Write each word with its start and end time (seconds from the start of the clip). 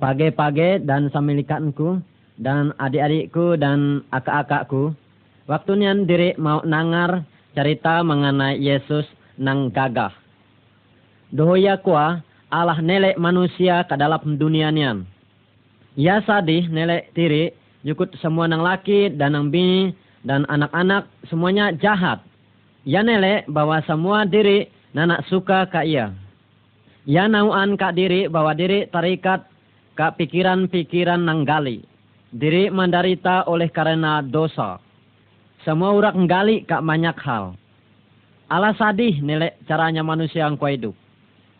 page-page 0.00 0.88
dan 0.88 1.12
samilikatku 1.12 2.00
dan 2.40 2.72
adik-adikku 2.80 3.60
dan 3.60 4.00
akak-akakku, 4.08 4.96
waktu 5.44 5.72
nian 5.76 6.08
diri 6.08 6.32
mau 6.40 6.64
nangar 6.64 7.28
cerita 7.52 8.00
mengenai 8.00 8.56
Yesus 8.56 9.04
nang 9.36 9.68
gagah. 9.68 10.10
Dohoya 11.30 11.78
kuah 11.78 12.24
Allah 12.50 12.80
nelek 12.82 13.20
manusia 13.20 13.86
ke 13.86 13.94
dalam 13.94 14.40
dunia 14.40 14.74
nian. 14.74 15.06
Ya 15.94 16.18
sadih 16.24 16.66
nelek 16.66 17.12
tiri, 17.14 17.54
jukut 17.86 18.10
semua 18.18 18.50
nang 18.50 18.64
laki 18.64 19.14
dan 19.14 19.38
nang 19.38 19.52
bini 19.52 19.94
dan 20.26 20.42
anak-anak 20.50 21.06
semuanya 21.30 21.70
jahat. 21.78 22.18
Ya 22.82 23.04
nelek 23.04 23.46
bahwa 23.46 23.78
semua 23.86 24.26
diri 24.26 24.66
nanak 24.96 25.22
suka 25.30 25.68
ka 25.70 25.86
ia. 25.86 26.10
Ya 27.06 27.26
nauan 27.30 27.78
kak 27.78 27.94
diri 27.94 28.26
bahwa 28.26 28.54
diri 28.54 28.86
terikat 28.90 29.49
kak 30.00 30.16
pikiran-pikiran 30.16 31.20
nang 31.20 31.44
gali. 31.44 31.84
Diri 32.32 32.72
menderita 32.72 33.44
oleh 33.44 33.68
karena 33.68 34.24
dosa. 34.24 34.80
Semua 35.60 35.92
orang 35.92 36.24
gali 36.24 36.64
kak 36.64 36.80
banyak 36.80 37.12
hal. 37.20 37.52
Allah 38.48 38.72
sadih 38.80 39.20
nilai 39.20 39.52
caranya 39.68 40.00
manusia 40.00 40.48
yang 40.48 40.56
hidup. 40.56 40.96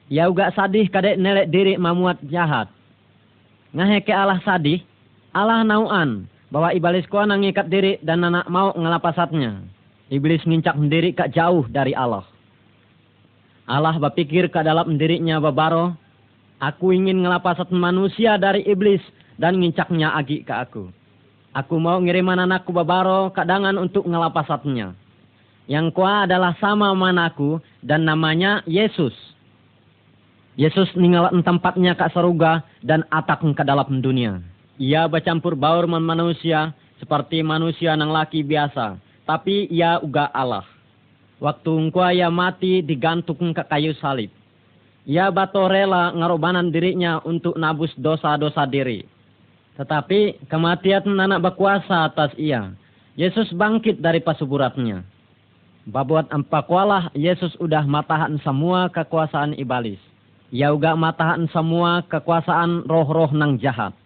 Ya 0.09 0.25
juga 0.25 0.49
sadih 0.57 0.89
kadek 0.89 1.21
nilai 1.21 1.45
diri 1.53 1.77
memuat 1.77 2.17
jahat. 2.33 2.73
Ngaheke 3.77 4.09
Allah 4.09 4.41
sadih, 4.41 4.81
Allah 5.37 5.61
nauan 5.61 6.25
bahwa 6.49 6.73
iblis 6.73 7.05
kuah 7.13 7.29
nangikat 7.29 7.69
diri 7.69 8.01
dan 8.01 8.25
anak 8.25 8.49
mau 8.49 8.73
ngelapasatnya. 8.73 9.61
Iblis 10.09 10.49
ngincak 10.49 10.81
diri 10.89 11.13
kak 11.13 11.37
jauh 11.37 11.69
dari 11.69 11.93
Allah. 11.93 12.25
Allah 13.69 14.01
berpikir 14.01 14.49
ke 14.49 14.65
dalam 14.65 14.97
dirinya 14.97 15.39
babaro, 15.39 15.93
aku 16.61 16.93
ingin 16.93 17.25
ngelapasat 17.25 17.73
manusia 17.73 18.37
dari 18.37 18.63
iblis 18.69 19.01
dan 19.41 19.57
ngincaknya 19.59 20.13
agi 20.15 20.45
ke 20.45 20.53
aku. 20.53 20.93
Aku 21.51 21.83
mau 21.83 21.99
ngiriman 21.99 22.47
anakku 22.47 22.71
babaro 22.71 23.35
kadangan 23.35 23.75
untuk 23.81 24.07
ngelapasatnya. 24.07 24.95
Yang 25.67 25.87
kuah 25.99 26.29
adalah 26.29 26.55
sama 26.63 26.95
manaku 26.95 27.59
dan 27.83 28.07
namanya 28.07 28.63
Yesus. 28.71 29.17
Yesus 30.55 30.87
ninggal 30.95 31.33
tempatnya 31.43 31.99
kak 31.99 32.15
seruga 32.15 32.63
dan 32.85 33.03
atak 33.11 33.43
ke 33.43 33.63
dalam 33.67 34.03
dunia. 34.03 34.39
Ia 34.79 35.11
bercampur 35.11 35.59
baur 35.59 35.89
manusia 35.89 36.77
seperti 37.01 37.41
manusia 37.41 37.97
nang 37.97 38.13
laki 38.13 38.45
biasa. 38.45 39.01
Tapi 39.25 39.71
ia 39.71 39.99
uga 40.03 40.29
Allah. 40.31 40.67
Waktu 41.41 41.71
engkau 41.71 42.05
ia 42.13 42.29
mati 42.29 42.85
digantung 42.85 43.57
ke 43.57 43.63
kayu 43.65 43.97
salib. 43.97 44.29
Ia 45.09 45.33
bato 45.33 45.65
rela 45.65 46.13
ngarobanan 46.13 46.69
dirinya 46.69 47.25
untuk 47.25 47.57
nabus 47.57 47.93
dosa-dosa 47.97 48.69
diri. 48.69 49.05
Tetapi 49.81 50.45
kematian 50.53 51.17
anak 51.17 51.41
berkuasa 51.41 52.13
atas 52.13 52.37
ia. 52.37 52.77
Yesus 53.17 53.49
bangkit 53.57 54.05
dari 54.05 54.21
pasuburatnya. 54.21 55.01
Babuat 55.89 56.29
empakwalah 56.29 57.09
Yesus 57.17 57.57
udah 57.57 57.89
matahan 57.89 58.37
semua 58.45 58.93
kekuasaan 58.93 59.57
iblis. 59.57 59.97
Ia 60.53 60.75
uga 60.75 60.93
matahan 60.93 61.49
semua 61.49 62.05
kekuasaan 62.05 62.85
roh-roh 62.85 63.33
nang 63.33 63.57
jahat. 63.57 63.97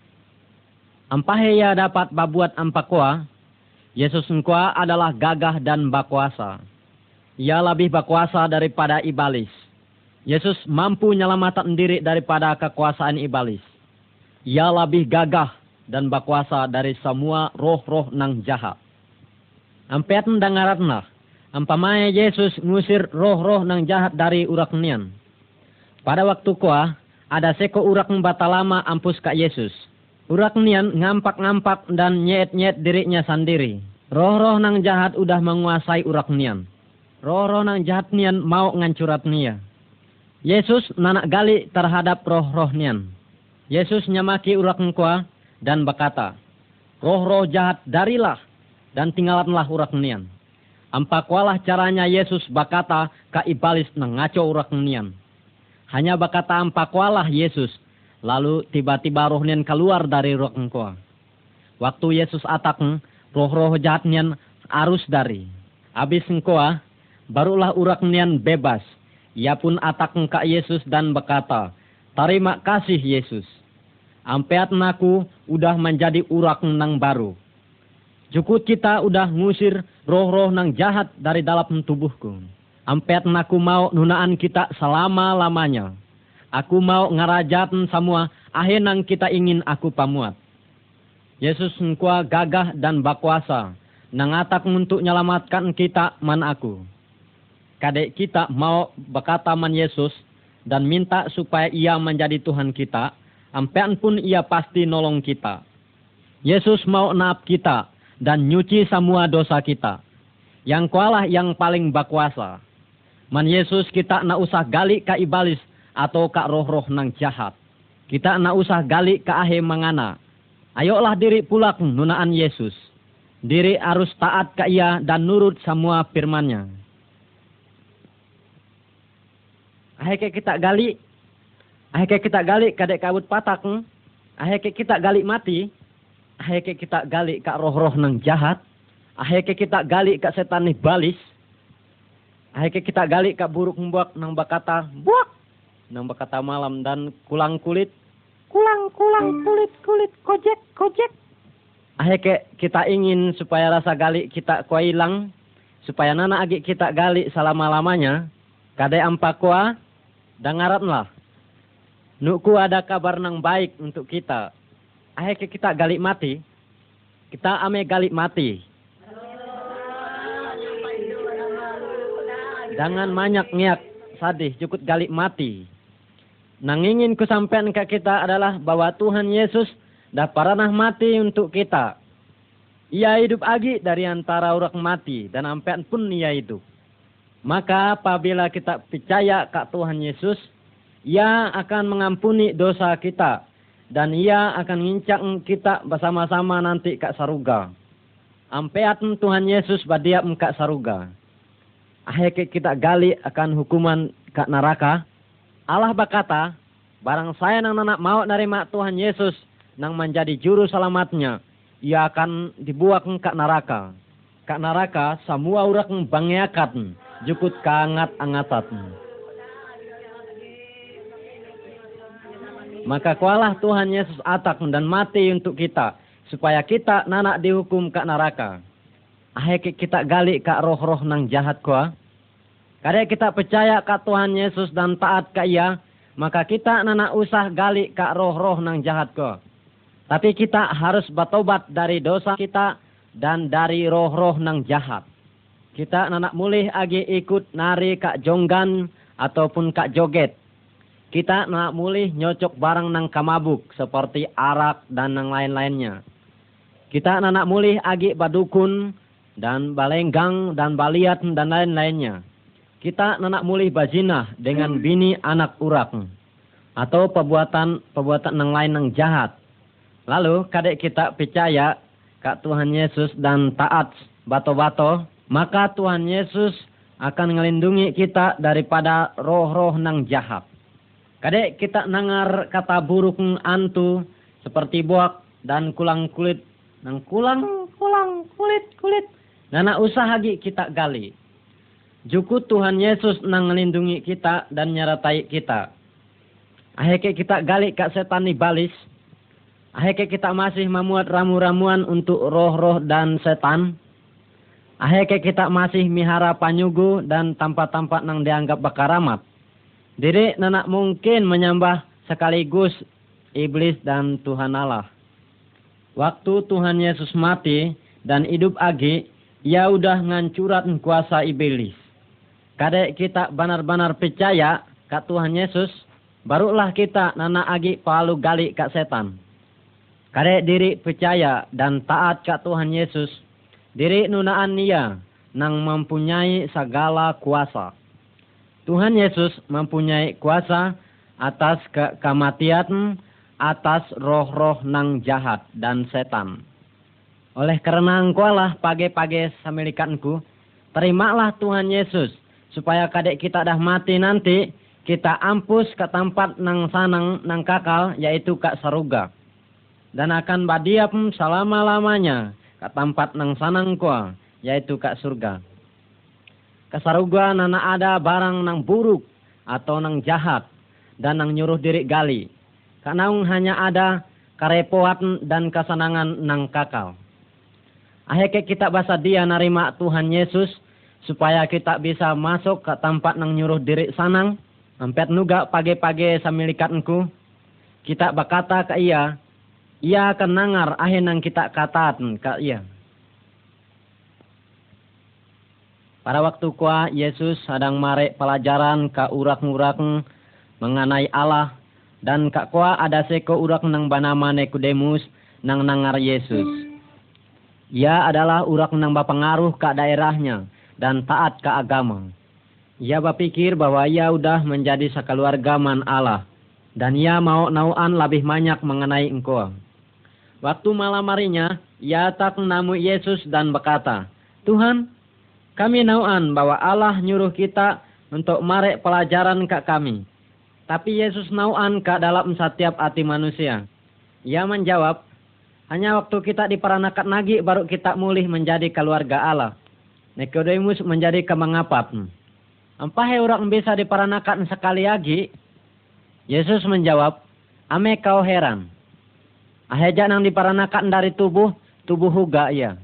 Ampahe 1.10 1.58
ia 1.58 1.74
dapat 1.74 2.12
babuat 2.14 2.54
empakwa, 2.54 3.26
Yesus 3.94 4.26
engkau 4.30 4.54
adalah 4.54 5.10
gagah 5.14 5.58
dan 5.58 5.90
bakuasa. 5.90 6.62
Ia 7.34 7.58
lebih 7.62 7.90
bakuasa 7.90 8.46
daripada 8.46 9.02
iblis. 9.02 9.63
Yesus 10.24 10.56
mampu 10.64 11.12
menyelamatkan 11.12 11.76
diri 11.76 12.00
daripada 12.00 12.56
kekuasaan 12.56 13.20
iblis. 13.20 13.60
Ia 14.48 14.72
lebih 14.72 15.04
gagah 15.04 15.52
dan 15.84 16.08
bakuasa 16.08 16.64
dari 16.68 16.96
semua 17.04 17.52
roh-roh 17.60 18.08
nang 18.08 18.40
jahat. 18.40 18.80
Ampeat 19.92 20.24
mendengaratna, 20.24 21.04
ampamanya 21.52 22.08
Yesus 22.08 22.56
ngusir 22.64 23.12
roh-roh 23.12 23.68
nang 23.68 23.84
jahat 23.84 24.16
dari 24.16 24.48
urak 24.48 24.72
nian. 24.72 25.12
Pada 26.00 26.24
waktu 26.24 26.56
kuah, 26.56 26.96
ada 27.28 27.52
seko 27.60 27.84
urak 27.84 28.08
lama 28.08 28.80
ampus 28.88 29.20
ke 29.20 29.28
Yesus. 29.36 29.72
Urak 30.32 30.56
nian 30.56 30.96
ngampak-ngampak 30.96 31.84
dan 31.92 32.24
nyet-nyet 32.24 32.80
dirinya 32.80 33.20
sendiri. 33.28 33.84
Roh-roh 34.08 34.56
nang 34.56 34.80
jahat 34.80 35.12
udah 35.20 35.40
menguasai 35.44 36.00
urak 36.08 36.32
nian. 36.32 36.64
Roh-roh 37.20 37.60
nang 37.60 37.84
jahat 37.84 38.08
nian 38.08 38.40
mau 38.40 38.72
ngancurat 38.72 39.20
nia. 39.28 39.60
Yesus 40.44 40.84
nanak 41.00 41.32
gali 41.32 41.72
terhadap 41.72 42.20
roh-roh 42.28 42.68
nian. 42.76 43.08
Yesus 43.72 44.04
nyamaki 44.12 44.60
urak 44.60 44.76
ngkua 44.76 45.24
dan 45.64 45.88
berkata, 45.88 46.36
Roh-roh 47.00 47.48
jahat 47.48 47.80
darilah 47.88 48.36
dan 48.92 49.08
tinggalanlah 49.16 49.64
urak 49.64 49.96
nian. 49.96 50.28
Ampakwalah 50.92 51.58
caranya 51.64 52.04
Yesus 52.04 52.44
berkata 52.52 53.08
ka 53.32 53.40
ibalis 53.48 53.88
nang 53.96 54.20
ngaco 54.20 54.44
urak 54.44 54.68
nian. 54.70 55.16
Hanya 55.88 56.14
berkata 56.20 56.60
ampakwalah 56.60 57.26
Yesus 57.26 57.72
Lalu 58.24 58.64
tiba-tiba 58.72 59.28
roh 59.28 59.44
nian 59.44 59.60
keluar 59.68 60.08
dari 60.08 60.32
roh 60.32 60.48
engkau. 60.56 60.96
Waktu 61.76 62.24
Yesus 62.24 62.40
atak, 62.48 62.80
roh-roh 63.36 63.76
jahat 63.76 64.08
nian 64.08 64.40
arus 64.72 65.04
dari. 65.12 65.44
Abis 65.92 66.24
engkau, 66.32 66.56
barulah 67.28 67.76
urak 67.76 68.00
nian 68.00 68.40
bebas. 68.40 68.80
Ia 69.34 69.58
pun 69.58 69.82
atak 69.82 70.14
engkau 70.14 70.46
Yesus 70.46 70.82
dan 70.86 71.10
berkata, 71.10 71.74
Terima 72.14 72.62
kasih 72.62 72.98
Yesus. 73.02 73.42
Ampeat 74.22 74.70
naku 74.70 75.26
udah 75.50 75.74
menjadi 75.74 76.22
urak 76.30 76.62
nang 76.62 76.96
baru. 76.96 77.34
Cukup 78.30 78.62
kita 78.62 79.02
udah 79.02 79.28
ngusir 79.28 79.82
roh-roh 80.06 80.54
nang 80.54 80.72
jahat 80.72 81.10
dari 81.18 81.42
dalam 81.42 81.82
tubuhku. 81.82 82.38
Ampeat 82.86 83.26
naku 83.26 83.58
mau 83.58 83.90
nunaan 83.90 84.38
kita 84.38 84.70
selama-lamanya. 84.78 85.92
Aku 86.54 86.78
mau 86.78 87.10
ngerajatan 87.10 87.90
semua 87.90 88.30
nang 88.54 89.02
kita 89.02 89.26
ingin 89.34 89.58
aku 89.66 89.90
pamuat. 89.90 90.38
Yesus 91.42 91.74
engkau 91.82 92.22
gagah 92.22 92.78
dan 92.78 93.02
bakuasa. 93.02 93.74
Nangatak 94.14 94.62
untuk 94.62 95.02
nyelamatkan 95.02 95.74
kita 95.74 96.14
man 96.22 96.46
aku. 96.46 96.86
Kadek 97.84 98.16
kita 98.16 98.48
mau 98.48 98.96
berkata 98.96 99.52
man 99.52 99.76
Yesus 99.76 100.08
dan 100.64 100.88
minta 100.88 101.28
supaya 101.36 101.68
ia 101.68 102.00
menjadi 102.00 102.40
Tuhan 102.40 102.72
kita. 102.72 103.12
Ampean 103.52 104.00
pun 104.00 104.16
ia 104.16 104.40
pasti 104.40 104.88
nolong 104.88 105.20
kita. 105.20 105.60
Yesus 106.40 106.80
mau 106.88 107.12
naap 107.12 107.44
kita 107.44 107.92
dan 108.24 108.48
nyuci 108.48 108.88
semua 108.88 109.28
dosa 109.28 109.60
kita. 109.60 110.00
Yang 110.64 110.96
kualah 110.96 111.28
yang 111.28 111.52
paling 111.52 111.92
bakuasa. 111.92 112.56
Man 113.28 113.52
Yesus 113.52 113.84
kita 113.92 114.24
na 114.24 114.40
usah 114.40 114.64
gali 114.64 115.04
ka 115.04 115.20
ibalis 115.20 115.60
atau 115.92 116.32
kak 116.32 116.48
roh-roh 116.48 116.88
nang 116.88 117.12
jahat. 117.20 117.52
Kita 118.08 118.40
nak 118.40 118.56
usah 118.64 118.80
gali 118.80 119.20
ke 119.20 119.28
ahe 119.28 119.60
mangana. 119.60 120.16
Ayolah 120.72 121.12
diri 121.20 121.44
pulak 121.44 121.84
nunaan 121.84 122.32
Yesus. 122.32 122.72
Diri 123.44 123.76
harus 123.76 124.08
taat 124.16 124.56
ke 124.56 124.72
ia 124.72 125.04
dan 125.04 125.28
nurut 125.28 125.60
semua 125.68 126.08
firmannya. 126.08 126.83
Ahe 130.04 130.20
ke 130.20 130.28
kita 130.28 130.60
gali. 130.60 131.00
Ahe 131.96 132.04
ke 132.04 132.20
kita 132.20 132.44
gali 132.44 132.76
kadek 132.76 133.00
kabut 133.00 133.24
patak. 133.24 133.64
Ahe 134.36 134.60
ke 134.60 134.68
kita 134.68 135.00
gali 135.00 135.24
mati. 135.24 135.72
Ahe 136.36 136.60
ke 136.60 136.76
kita 136.76 137.08
gali 137.08 137.40
kak 137.40 137.56
roh-roh 137.56 137.96
nang 137.96 138.20
jahat. 138.20 138.60
Ahe 139.16 139.40
ke 139.40 139.56
kita 139.56 139.80
gali 139.80 140.20
kak 140.20 140.36
setan 140.36 140.68
nih 140.68 140.76
balis. 140.76 141.16
Ahe 142.52 142.68
ke 142.68 142.84
kita 142.84 143.08
gali 143.08 143.32
kak 143.32 143.48
buruk 143.48 143.80
membuat 143.80 144.12
nang 144.12 144.36
bakata 144.36 144.84
buak 145.00 145.32
nang 145.92 146.08
berkata 146.08 146.40
malam 146.40 146.80
dan 146.80 147.12
kulang 147.28 147.60
kulit 147.60 147.92
kulang 148.48 148.88
kulang 148.96 149.44
kulit 149.44 149.72
kulit 149.84 150.12
kojek 150.24 150.58
kojek 150.72 151.10
akhirnya 152.00 152.42
kita 152.56 152.88
ingin 152.88 153.36
supaya 153.36 153.68
rasa 153.68 153.92
gali 153.92 154.26
kita 154.32 154.64
kua 154.64 154.80
hilang 154.80 155.28
supaya 155.84 156.16
nana 156.16 156.40
agi 156.40 156.64
kita 156.64 156.88
gali 156.90 157.28
selama 157.36 157.68
lamanya 157.68 158.26
kadai 158.80 159.04
ampakua 159.04 159.76
dengaranlah 160.40 161.10
nuku 162.18 162.54
ada 162.56 162.82
kabar 162.82 163.18
nang 163.18 163.42
baik 163.42 163.74
untuk 163.78 164.06
kita 164.06 164.54
akhirnya 165.14 165.46
kita 165.46 165.70
gali 165.74 165.98
mati 165.98 166.42
kita 167.30 167.58
ame 167.62 167.82
gali 167.86 168.10
mati 168.10 168.74
Jangan 172.74 173.14
banyak 173.14 173.46
ngiak 173.54 173.80
sadih, 174.18 174.52
cukup 174.58 174.82
gali 174.82 175.06
mati. 175.06 175.70
Nangingin 176.58 177.14
kesampaian 177.14 177.70
ke 177.70 177.98
kita 177.98 178.26
adalah 178.26 178.58
bahwa 178.58 178.90
Tuhan 178.98 179.30
Yesus 179.30 179.70
dah 180.10 180.26
pernah 180.26 180.70
mati 180.70 181.18
untuk 181.22 181.54
kita. 181.54 181.94
Ia 182.90 183.22
hidup 183.22 183.42
lagi 183.42 183.78
dari 183.82 184.06
antara 184.06 184.54
orang 184.54 184.74
mati 184.78 185.30
dan 185.30 185.46
sampai 185.46 185.82
pun 185.86 186.06
ia 186.10 186.34
hidup. 186.34 186.62
Maka 187.44 188.00
apabila 188.00 188.48
kita 188.48 188.80
percaya 188.88 189.44
ke 189.52 189.60
Tuhan 189.68 190.00
Yesus, 190.00 190.40
ia 191.04 191.52
akan 191.52 191.92
mengampuni 191.92 192.56
dosa 192.56 192.96
kita 192.96 193.44
dan 193.92 194.16
ia 194.16 194.56
akan 194.56 194.80
ngincak 194.80 195.20
kita 195.44 195.84
bersama-sama 195.84 196.64
nanti 196.64 196.96
kak 196.96 197.12
saruga. 197.20 197.68
Ampeat 198.48 199.04
Tuhan 199.20 199.44
Yesus 199.44 199.84
badiap 199.84 200.24
kak 200.40 200.56
saruga. 200.56 201.12
Akhirnya 202.08 202.48
kita 202.48 202.72
gali 202.80 203.12
akan 203.20 203.60
hukuman 203.60 204.08
kak 204.32 204.48
neraka. 204.48 205.04
Allah 205.68 205.92
berkata, 205.92 206.56
barang 207.04 207.36
saya 207.36 207.60
nang 207.60 207.76
nak 207.76 208.00
mau 208.00 208.24
nerima 208.24 208.64
Tuhan 208.72 208.96
Yesus 208.96 209.36
nang 209.76 209.92
menjadi 209.92 210.32
juru 210.40 210.64
selamatnya, 210.64 211.44
ia 211.84 212.08
akan 212.08 212.56
dibuang 212.56 213.20
ke 213.20 213.32
neraka. 213.36 213.92
Kak 214.48 214.60
neraka 214.60 215.20
semua 215.28 215.64
orang 215.68 216.08
bangyakan, 216.08 216.96
jukut 217.24 217.52
kangat 217.64 218.12
angatat. 218.20 218.68
Maka 222.84 223.16
kualah 223.16 223.56
Tuhan 223.64 223.88
Yesus 223.88 224.20
atak 224.28 224.60
dan 224.68 224.84
mati 224.84 225.32
untuk 225.32 225.56
kita. 225.56 225.96
Supaya 226.28 226.60
kita 226.64 227.08
nanak 227.08 227.40
dihukum 227.40 227.88
ke 227.88 228.00
neraka. 228.04 228.60
Akhirnya 229.32 229.72
kita 229.76 230.00
gali 230.04 230.40
ke 230.40 230.54
roh-roh 230.60 231.00
nang 231.04 231.28
jahat 231.28 231.60
kuah. 231.64 231.92
Karena 232.84 233.08
kita 233.08 233.32
percaya 233.32 233.80
ke 233.80 233.96
Tuhan 234.04 234.36
Yesus 234.36 234.68
dan 234.76 235.00
taat 235.00 235.32
ke 235.32 235.48
ia. 235.48 235.80
Maka 236.14 236.44
kita 236.44 236.84
nanak 236.84 237.16
usah 237.16 237.48
gali 237.50 237.90
ke 237.90 238.06
roh-roh 238.14 238.60
nang 238.60 238.84
jahat 238.84 239.12
kuah. 239.16 239.40
Tapi 240.04 240.36
kita 240.36 240.68
harus 240.76 241.08
bertobat 241.08 241.64
dari 241.72 242.04
dosa 242.04 242.36
kita 242.36 242.76
dan 243.16 243.48
dari 243.48 243.88
roh-roh 243.88 244.36
nang 244.36 244.60
jahat. 244.68 245.13
Kita 245.74 246.06
nanak 246.06 246.38
mulih 246.38 246.70
agi 246.70 247.02
ikut 247.02 247.50
nari 247.50 247.98
kak 247.98 248.22
jonggan 248.22 248.86
ataupun 249.18 249.74
kak 249.74 249.90
joget 249.90 250.38
kita 251.14 251.46
nak 251.46 251.78
mulih 251.78 252.10
nyocok 252.10 252.58
barang 252.58 252.90
nang 252.90 253.06
kamabuk 253.06 253.70
seperti 253.78 254.26
arak 254.34 254.82
dan 254.90 255.14
nang 255.14 255.30
lain-lainnya. 255.30 256.02
Kita 256.90 257.22
nak 257.22 257.46
mulih 257.46 257.78
agi 257.86 258.18
badukun 258.18 258.90
dan 259.38 259.78
balenggang 259.78 260.58
dan 260.58 260.74
baliat 260.74 261.22
dan 261.22 261.54
lain-lainnya. 261.54 262.26
Kita 262.82 263.22
nak 263.22 263.46
mulih 263.46 263.70
bajinah 263.70 264.34
dengan 264.42 264.82
bini 264.82 265.14
anak 265.22 265.54
urak 265.62 265.94
atau 266.74 267.06
perbuatan 267.06 267.78
perbuatan 267.94 268.34
nang 268.34 268.50
lain 268.50 268.74
nang 268.74 268.86
jahat. 268.90 269.38
Lalu 270.10 270.50
kadek 270.50 270.82
kita 270.82 271.14
percaya 271.14 271.78
kak 272.26 272.42
Tuhan 272.42 272.74
Yesus 272.74 273.14
dan 273.22 273.54
taat 273.54 273.94
bato-bato, 274.26 275.06
maka 275.28 275.72
Tuhan 275.72 276.04
Yesus 276.04 276.52
akan 277.00 277.36
melindungi 277.36 277.92
kita 277.96 278.38
daripada 278.38 279.12
roh-roh 279.18 279.76
nang 279.76 280.06
jahat. 280.06 280.44
Kadek 281.24 281.56
kita 281.56 281.88
nangar 281.88 282.52
kata 282.52 282.84
buruk 282.84 283.16
antu 283.48 284.04
seperti 284.44 284.84
buak 284.84 285.24
dan 285.44 285.72
kulang 285.72 286.12
kulit. 286.12 286.44
Nang 286.84 287.00
kulang, 287.08 287.72
kulang, 287.80 288.28
kulit, 288.36 288.64
kulit. 288.76 289.08
Nana 289.48 289.80
usaha 289.80 290.20
lagi 290.20 290.36
kita 290.36 290.68
gali. 290.68 291.16
Juku 292.04 292.44
Tuhan 292.44 292.76
Yesus 292.76 293.24
nang 293.24 293.48
melindungi 293.48 294.04
kita 294.04 294.52
dan 294.52 294.76
nyeratai 294.76 295.24
kita. 295.24 295.72
Akhirnya 296.76 297.16
kita 297.16 297.36
gali 297.40 297.72
kak 297.72 297.96
setan 297.96 298.28
balis. 298.36 298.74
Akhirnya 299.72 300.04
kita 300.04 300.30
masih 300.36 300.68
memuat 300.68 301.08
ramu-ramuan 301.08 301.88
untuk 301.88 302.20
roh-roh 302.28 302.84
dan 302.84 303.16
setan. 303.24 303.80
Akhirnya 304.78 305.18
kita 305.22 305.44
masih 305.46 305.86
mihara 305.86 306.34
panyugu 306.34 307.02
dan 307.06 307.38
tampak-tampak 307.38 308.02
nang 308.02 308.26
dianggap 308.26 308.58
bakaramat. 308.58 309.22
Jadi 309.94 310.34
nenak 310.34 310.66
mungkin 310.66 311.22
menyembah 311.22 311.86
sekaligus 312.10 312.74
iblis 313.34 313.78
dan 313.86 314.18
Tuhan 314.26 314.54
Allah. 314.58 314.90
Waktu 315.94 316.50
Tuhan 316.50 316.82
Yesus 316.82 317.14
mati 317.14 317.78
dan 318.02 318.26
hidup 318.26 318.58
lagi, 318.58 319.06
ia 319.46 319.70
udah 319.70 320.02
ngancurat 320.02 320.66
kuasa 320.82 321.22
iblis. 321.22 321.74
Kadek 322.58 322.98
kita 322.98 323.30
benar-benar 323.30 323.94
percaya 323.98 324.66
ke 324.90 324.98
Tuhan 325.06 325.38
Yesus, 325.38 325.70
barulah 326.26 326.74
kita 326.74 327.14
nana 327.14 327.46
agi 327.46 327.78
palu 327.78 328.18
gali 328.18 328.50
ke 328.50 328.66
setan. 328.74 329.14
Kadek 330.10 330.46
diri 330.46 330.70
percaya 330.78 331.46
dan 331.50 331.82
taat 331.86 332.22
ke 332.26 332.34
Tuhan 332.42 332.70
Yesus, 332.70 333.10
diri 333.74 334.06
nunaan 334.06 334.54
ia 334.56 334.98
nang 335.34 335.66
mempunyai 335.66 336.46
segala 336.54 337.18
kuasa. 337.18 337.74
Tuhan 338.64 338.96
Yesus 338.96 339.34
mempunyai 339.50 340.16
kuasa 340.16 340.78
atas 341.20 341.60
ke 341.74 342.00
kematian, 342.00 342.96
atas 343.36 343.84
roh-roh 344.00 344.62
nang 344.64 345.02
jahat 345.04 345.44
dan 345.58 345.84
setan. 345.90 346.40
Oleh 347.34 347.58
karena 347.60 347.98
engkaulah 347.98 348.56
pagi-pagi 348.62 349.34
samilikanku, 349.42 350.22
terimalah 350.70 351.34
Tuhan 351.42 351.66
Yesus, 351.66 352.14
supaya 352.54 352.86
kadek 352.86 353.18
kita 353.18 353.42
dah 353.42 353.58
mati 353.58 353.98
nanti, 353.98 354.54
kita 354.86 355.18
ampus 355.18 355.66
ke 355.74 355.84
tempat 355.90 356.38
nang 356.38 356.70
sanang 356.70 357.20
nang 357.26 357.42
kakal, 357.42 357.92
yaitu 357.98 358.38
kak 358.38 358.56
saruga. 358.62 359.10
Dan 359.90 360.14
akan 360.14 360.46
badiap 360.46 360.94
selama-lamanya 361.18 362.34
ke 362.64 362.68
tempat 362.72 363.12
nang 363.12 363.36
sanang 363.36 363.76
kuah, 363.76 364.16
yaitu 364.40 364.80
kak 364.80 364.96
surga. 365.04 365.44
Kasaruga 366.72 367.36
nana 367.36 367.76
ada 367.76 368.00
barang 368.00 368.40
nang 368.40 368.64
buruk 368.64 369.04
atau 369.44 369.84
nang 369.84 370.00
jahat 370.00 370.48
dan 370.96 371.20
nang 371.20 371.36
nyuruh 371.36 371.60
diri 371.60 371.84
gali. 371.84 372.32
Karena 372.80 373.12
hanya 373.28 373.60
ada 373.60 373.88
karepoan 374.40 375.20
dan 375.28 375.52
kesenangan 375.52 376.24
nang 376.24 376.48
kakal. 376.48 376.96
Akhirnya 378.08 378.40
kita 378.40 378.72
bahasa 378.72 378.96
dia 378.96 379.28
narima 379.28 379.76
Tuhan 379.76 380.08
Yesus 380.08 380.48
supaya 381.04 381.44
kita 381.44 381.76
bisa 381.76 382.16
masuk 382.16 382.64
ke 382.64 382.72
tempat 382.80 383.20
nang 383.20 383.36
nyuruh 383.36 383.60
diri 383.60 383.92
sanang. 383.92 384.40
Ampet 384.80 385.12
nuga 385.12 385.52
pagi-pagi 385.52 386.16
samilikatku. 386.24 387.12
Kita 387.84 388.10
berkata 388.16 388.64
ke 388.64 388.80
ia, 388.80 389.20
ia 389.84 390.16
akan 390.16 390.30
nangar 390.32 390.68
akhir 390.80 391.02
nang 391.04 391.20
kita 391.20 391.52
katakan 391.52 392.16
ke 392.16 392.40
ia. 392.40 392.64
Pada 396.00 396.24
waktu 396.24 396.52
kuah 396.56 396.88
Yesus 396.88 397.36
sedang 397.44 397.76
marek 397.76 398.16
pelajaran 398.16 398.88
ke 398.88 399.08
urak-urak 399.12 399.76
mengenai 400.60 401.08
Allah 401.12 401.52
dan 402.00 402.28
kak 402.28 402.52
kuah 402.52 402.76
ada 402.80 403.04
seko 403.08 403.40
urak 403.40 403.64
nang 403.64 403.88
banama 403.88 404.32
Nikodemus 404.32 405.04
nang 405.40 405.64
nangar 405.64 406.00
Yesus. 406.00 406.44
Ia 407.72 408.08
adalah 408.08 408.44
urak 408.44 408.72
nang 408.76 408.92
berpengaruh 408.92 409.56
ke 409.56 409.68
daerahnya 409.72 410.44
dan 410.76 411.04
taat 411.08 411.40
ke 411.40 411.48
agama. 411.48 412.08
Ia 412.80 413.00
berpikir 413.00 413.56
bahwa 413.56 413.88
ia 413.88 414.12
udah 414.12 414.44
menjadi 414.44 414.92
sekeluarga 414.92 415.56
man 415.56 415.80
Allah 415.88 416.28
dan 416.76 416.98
ia 416.98 417.16
mau 417.22 417.48
nauan 417.48 417.96
lebih 417.96 418.26
banyak 418.26 418.60
mengenai 418.60 419.08
engkau. 419.08 419.54
Waktu 420.44 420.76
malam 420.76 421.08
harinya, 421.08 421.56
ia 421.80 422.12
tak 422.12 422.36
namu 422.36 422.76
Yesus 422.76 423.24
dan 423.32 423.48
berkata, 423.48 424.04
Tuhan, 424.44 424.92
kami 425.56 425.80
nauan 425.88 426.36
bahwa 426.36 426.60
Allah 426.60 427.00
nyuruh 427.00 427.32
kita 427.32 427.80
untuk 428.12 428.44
marek 428.44 428.84
pelajaran 428.84 429.48
ke 429.48 429.56
kami. 429.64 430.04
Tapi 430.68 431.00
Yesus 431.00 431.32
nauan 431.32 431.80
ke 431.80 431.96
dalam 431.96 432.36
setiap 432.36 432.76
hati 432.76 433.00
manusia. 433.00 433.64
Ia 434.20 434.44
menjawab, 434.44 435.08
hanya 435.72 435.96
waktu 435.96 436.20
kita 436.20 436.44
diperanakan 436.52 437.08
lagi 437.08 437.40
baru 437.40 437.64
kita 437.64 437.96
mulih 437.96 438.28
menjadi 438.28 438.68
keluarga 438.68 439.24
Allah. 439.24 439.56
Nikodemus 440.20 440.84
menjadi 440.84 441.24
kemengapat. 441.24 441.88
Empah 442.76 443.10
orang 443.16 443.48
bisa 443.48 443.72
diperanakan 443.72 444.44
sekali 444.44 444.84
lagi? 444.84 445.32
Yesus 446.28 446.68
menjawab, 446.68 447.24
ame 447.72 447.96
kau 448.04 448.20
heran. 448.20 448.73
Aheja 449.72 450.04
nang 450.04 450.20
diperanakan 450.20 450.92
dari 450.92 451.14
tubuh, 451.16 451.52
tubuh 451.88 452.12
huga 452.12 452.52
ia. 452.52 452.76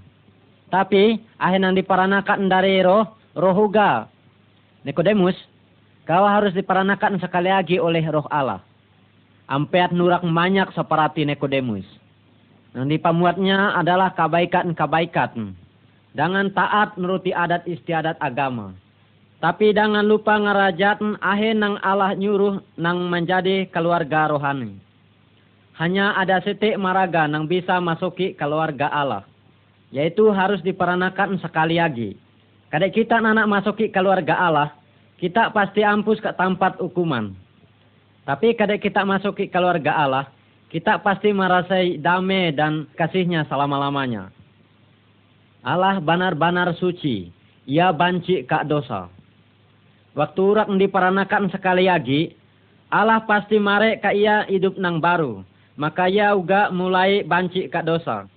Tapi 0.70 1.18
akhirnya 1.36 1.74
diperanakan 1.74 2.46
dari 2.46 2.80
roh, 2.80 3.04
roh 3.34 3.54
huga. 3.54 4.06
Nikodemus, 4.86 5.36
kau 6.08 6.24
harus 6.24 6.56
diperanakan 6.56 7.20
sekali 7.20 7.52
lagi 7.52 7.76
oleh 7.76 8.00
roh 8.08 8.24
Allah. 8.32 8.64
Ampeat 9.50 9.90
nurak 9.90 10.22
banyak 10.22 10.70
seperti 10.72 11.26
Nikodemus. 11.26 11.84
Yang 12.70 12.86
dipamuatnya 12.96 13.74
adalah 13.74 14.14
kebaikan-kebaikan. 14.14 15.58
Dengan 16.14 16.46
taat 16.54 16.94
menuruti 16.94 17.34
adat 17.34 17.66
istiadat 17.66 18.18
agama. 18.22 18.74
Tapi 19.42 19.74
jangan 19.74 20.06
lupa 20.06 20.38
ngerajat 20.38 21.02
akhir 21.18 21.54
nang 21.58 21.80
Allah 21.82 22.14
nyuruh 22.14 22.62
nang 22.78 23.10
menjadi 23.10 23.66
keluarga 23.72 24.30
rohani. 24.30 24.89
Hanya 25.78 26.16
ada 26.18 26.42
setik 26.42 26.74
maraga 26.80 27.28
nang 27.28 27.46
bisa 27.46 27.78
masuki 27.78 28.34
keluarga 28.34 28.90
Allah 28.90 29.30
yaitu 29.90 30.30
harus 30.30 30.62
diperanakan 30.62 31.38
sekali 31.42 31.82
lagi. 31.82 32.14
Kadang 32.70 32.94
kita 32.94 33.18
anak 33.18 33.50
masuki 33.50 33.90
keluarga 33.90 34.38
Allah, 34.38 34.70
kita 35.18 35.50
pasti 35.50 35.82
ampus 35.82 36.22
ke 36.22 36.30
tempat 36.38 36.78
hukuman. 36.78 37.34
Tapi 38.22 38.54
kadang 38.54 38.78
kita 38.78 39.02
masuki 39.02 39.50
keluarga 39.50 39.98
Allah, 39.98 40.24
kita 40.70 41.02
pasti 41.02 41.34
merasai 41.34 41.98
damai 41.98 42.54
dan 42.54 42.86
kasihnya 42.94 43.42
selama-lamanya. 43.50 44.30
Allah 45.66 45.98
benar-benar 45.98 46.72
suci, 46.78 47.34
ia 47.66 47.90
banci 47.90 48.46
kak 48.46 48.70
dosa. 48.70 49.10
Waktu 50.14 50.40
urak 50.40 50.70
diperanakan 50.70 51.50
sekali 51.50 51.90
lagi, 51.90 52.38
Allah 52.86 53.26
pasti 53.26 53.58
marek 53.58 54.06
kak 54.06 54.14
ia 54.14 54.46
hidup 54.46 54.78
nang 54.78 55.02
baru, 55.02 55.42
maka 55.80 56.12
ia 56.12 56.36
juga 56.36 56.68
mulai 56.68 57.24
banci 57.24 57.64
kak 57.72 57.88
dosa. 57.88 58.28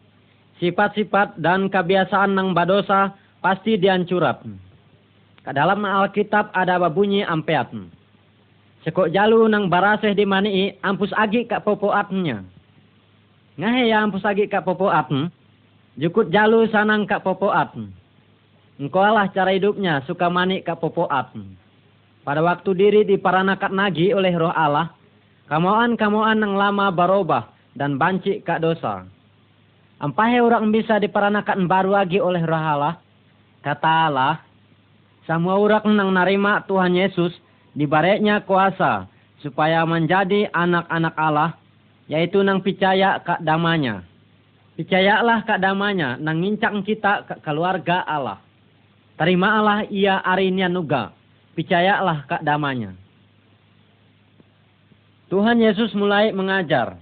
Sifat-sifat 0.63 1.35
dan 1.43 1.67
kebiasaan 1.67 2.31
nang 2.31 2.55
badosa 2.55 3.12
pasti 3.43 3.75
dihancurat. 3.75 4.39
Ke 5.43 5.51
dalam 5.51 5.83
Alkitab 5.83 6.55
ada 6.55 6.79
babunyi 6.79 7.27
ampeat. 7.27 7.67
Sekok 8.88 9.12
jalu 9.12 9.51
nang 9.51 9.67
baraseh 9.67 10.15
di 10.15 10.23
mani 10.23 10.71
ampus 10.79 11.12
agi 11.19 11.43
kak 11.43 11.67
popoatnya. 11.67 12.47
Ngahe 13.59 13.91
ya 13.91 14.07
ampus 14.07 14.23
agi 14.23 14.47
kak 14.47 14.63
popoat. 14.63 15.12
Jukut 16.00 16.31
jalu 16.31 16.63
sanang 16.71 17.03
kak 17.03 17.27
popoat. 17.27 17.75
Engkau 18.79 19.03
cara 19.35 19.51
hidupnya 19.51 20.00
suka 20.07 20.31
mani 20.31 20.63
kak 20.63 20.79
popoat. 20.79 21.35
Pada 22.23 22.39
waktu 22.39 22.71
diri 22.71 23.01
diparanakat 23.03 23.75
nagi 23.75 24.15
oleh 24.15 24.31
roh 24.31 24.55
Allah. 24.55 24.95
Kamuan-kamuan 25.53 26.41
nang 26.41 26.57
lama 26.57 26.89
barobah 26.89 27.53
dan 27.77 28.01
banci 28.01 28.41
kak 28.41 28.57
dosa. 28.57 29.05
Ampahe 30.01 30.41
orang 30.41 30.74
bisa 30.74 30.98
diparanakan 30.98 31.69
baru 31.69 31.93
lagi 31.93 32.17
oleh 32.17 32.41
roh 32.41 32.57
Allah. 32.57 32.98
Kata 33.62 34.10
Allah, 34.10 34.41
semua 35.29 35.62
orang 35.62 35.93
nang 35.93 36.10
narima 36.10 36.65
Tuhan 36.65 36.98
Yesus 36.98 37.38
dibareknya 37.77 38.41
kuasa 38.41 39.05
supaya 39.45 39.86
menjadi 39.86 40.50
anak-anak 40.50 41.13
Allah, 41.22 41.53
yaitu 42.10 42.41
nang 42.41 42.65
percaya 42.65 43.22
kak 43.22 43.45
damanya. 43.45 44.01
Percayalah 44.74 45.45
kak 45.45 45.62
damanya, 45.62 46.17
nang 46.17 46.41
ngincang 46.41 46.81
kita 46.81 47.29
ke 47.29 47.36
keluarga 47.45 48.01
Allah. 48.01 48.41
Terima 49.22 49.62
Allah 49.62 49.86
ia 49.86 50.17
arinya 50.17 50.65
nuga, 50.65 51.13
percayalah 51.53 52.25
kak 52.25 52.41
damanya. 52.41 53.02
Tuhan 55.33 55.57
Yesus 55.57 55.89
mulai 55.97 56.29
mengajar. 56.29 56.93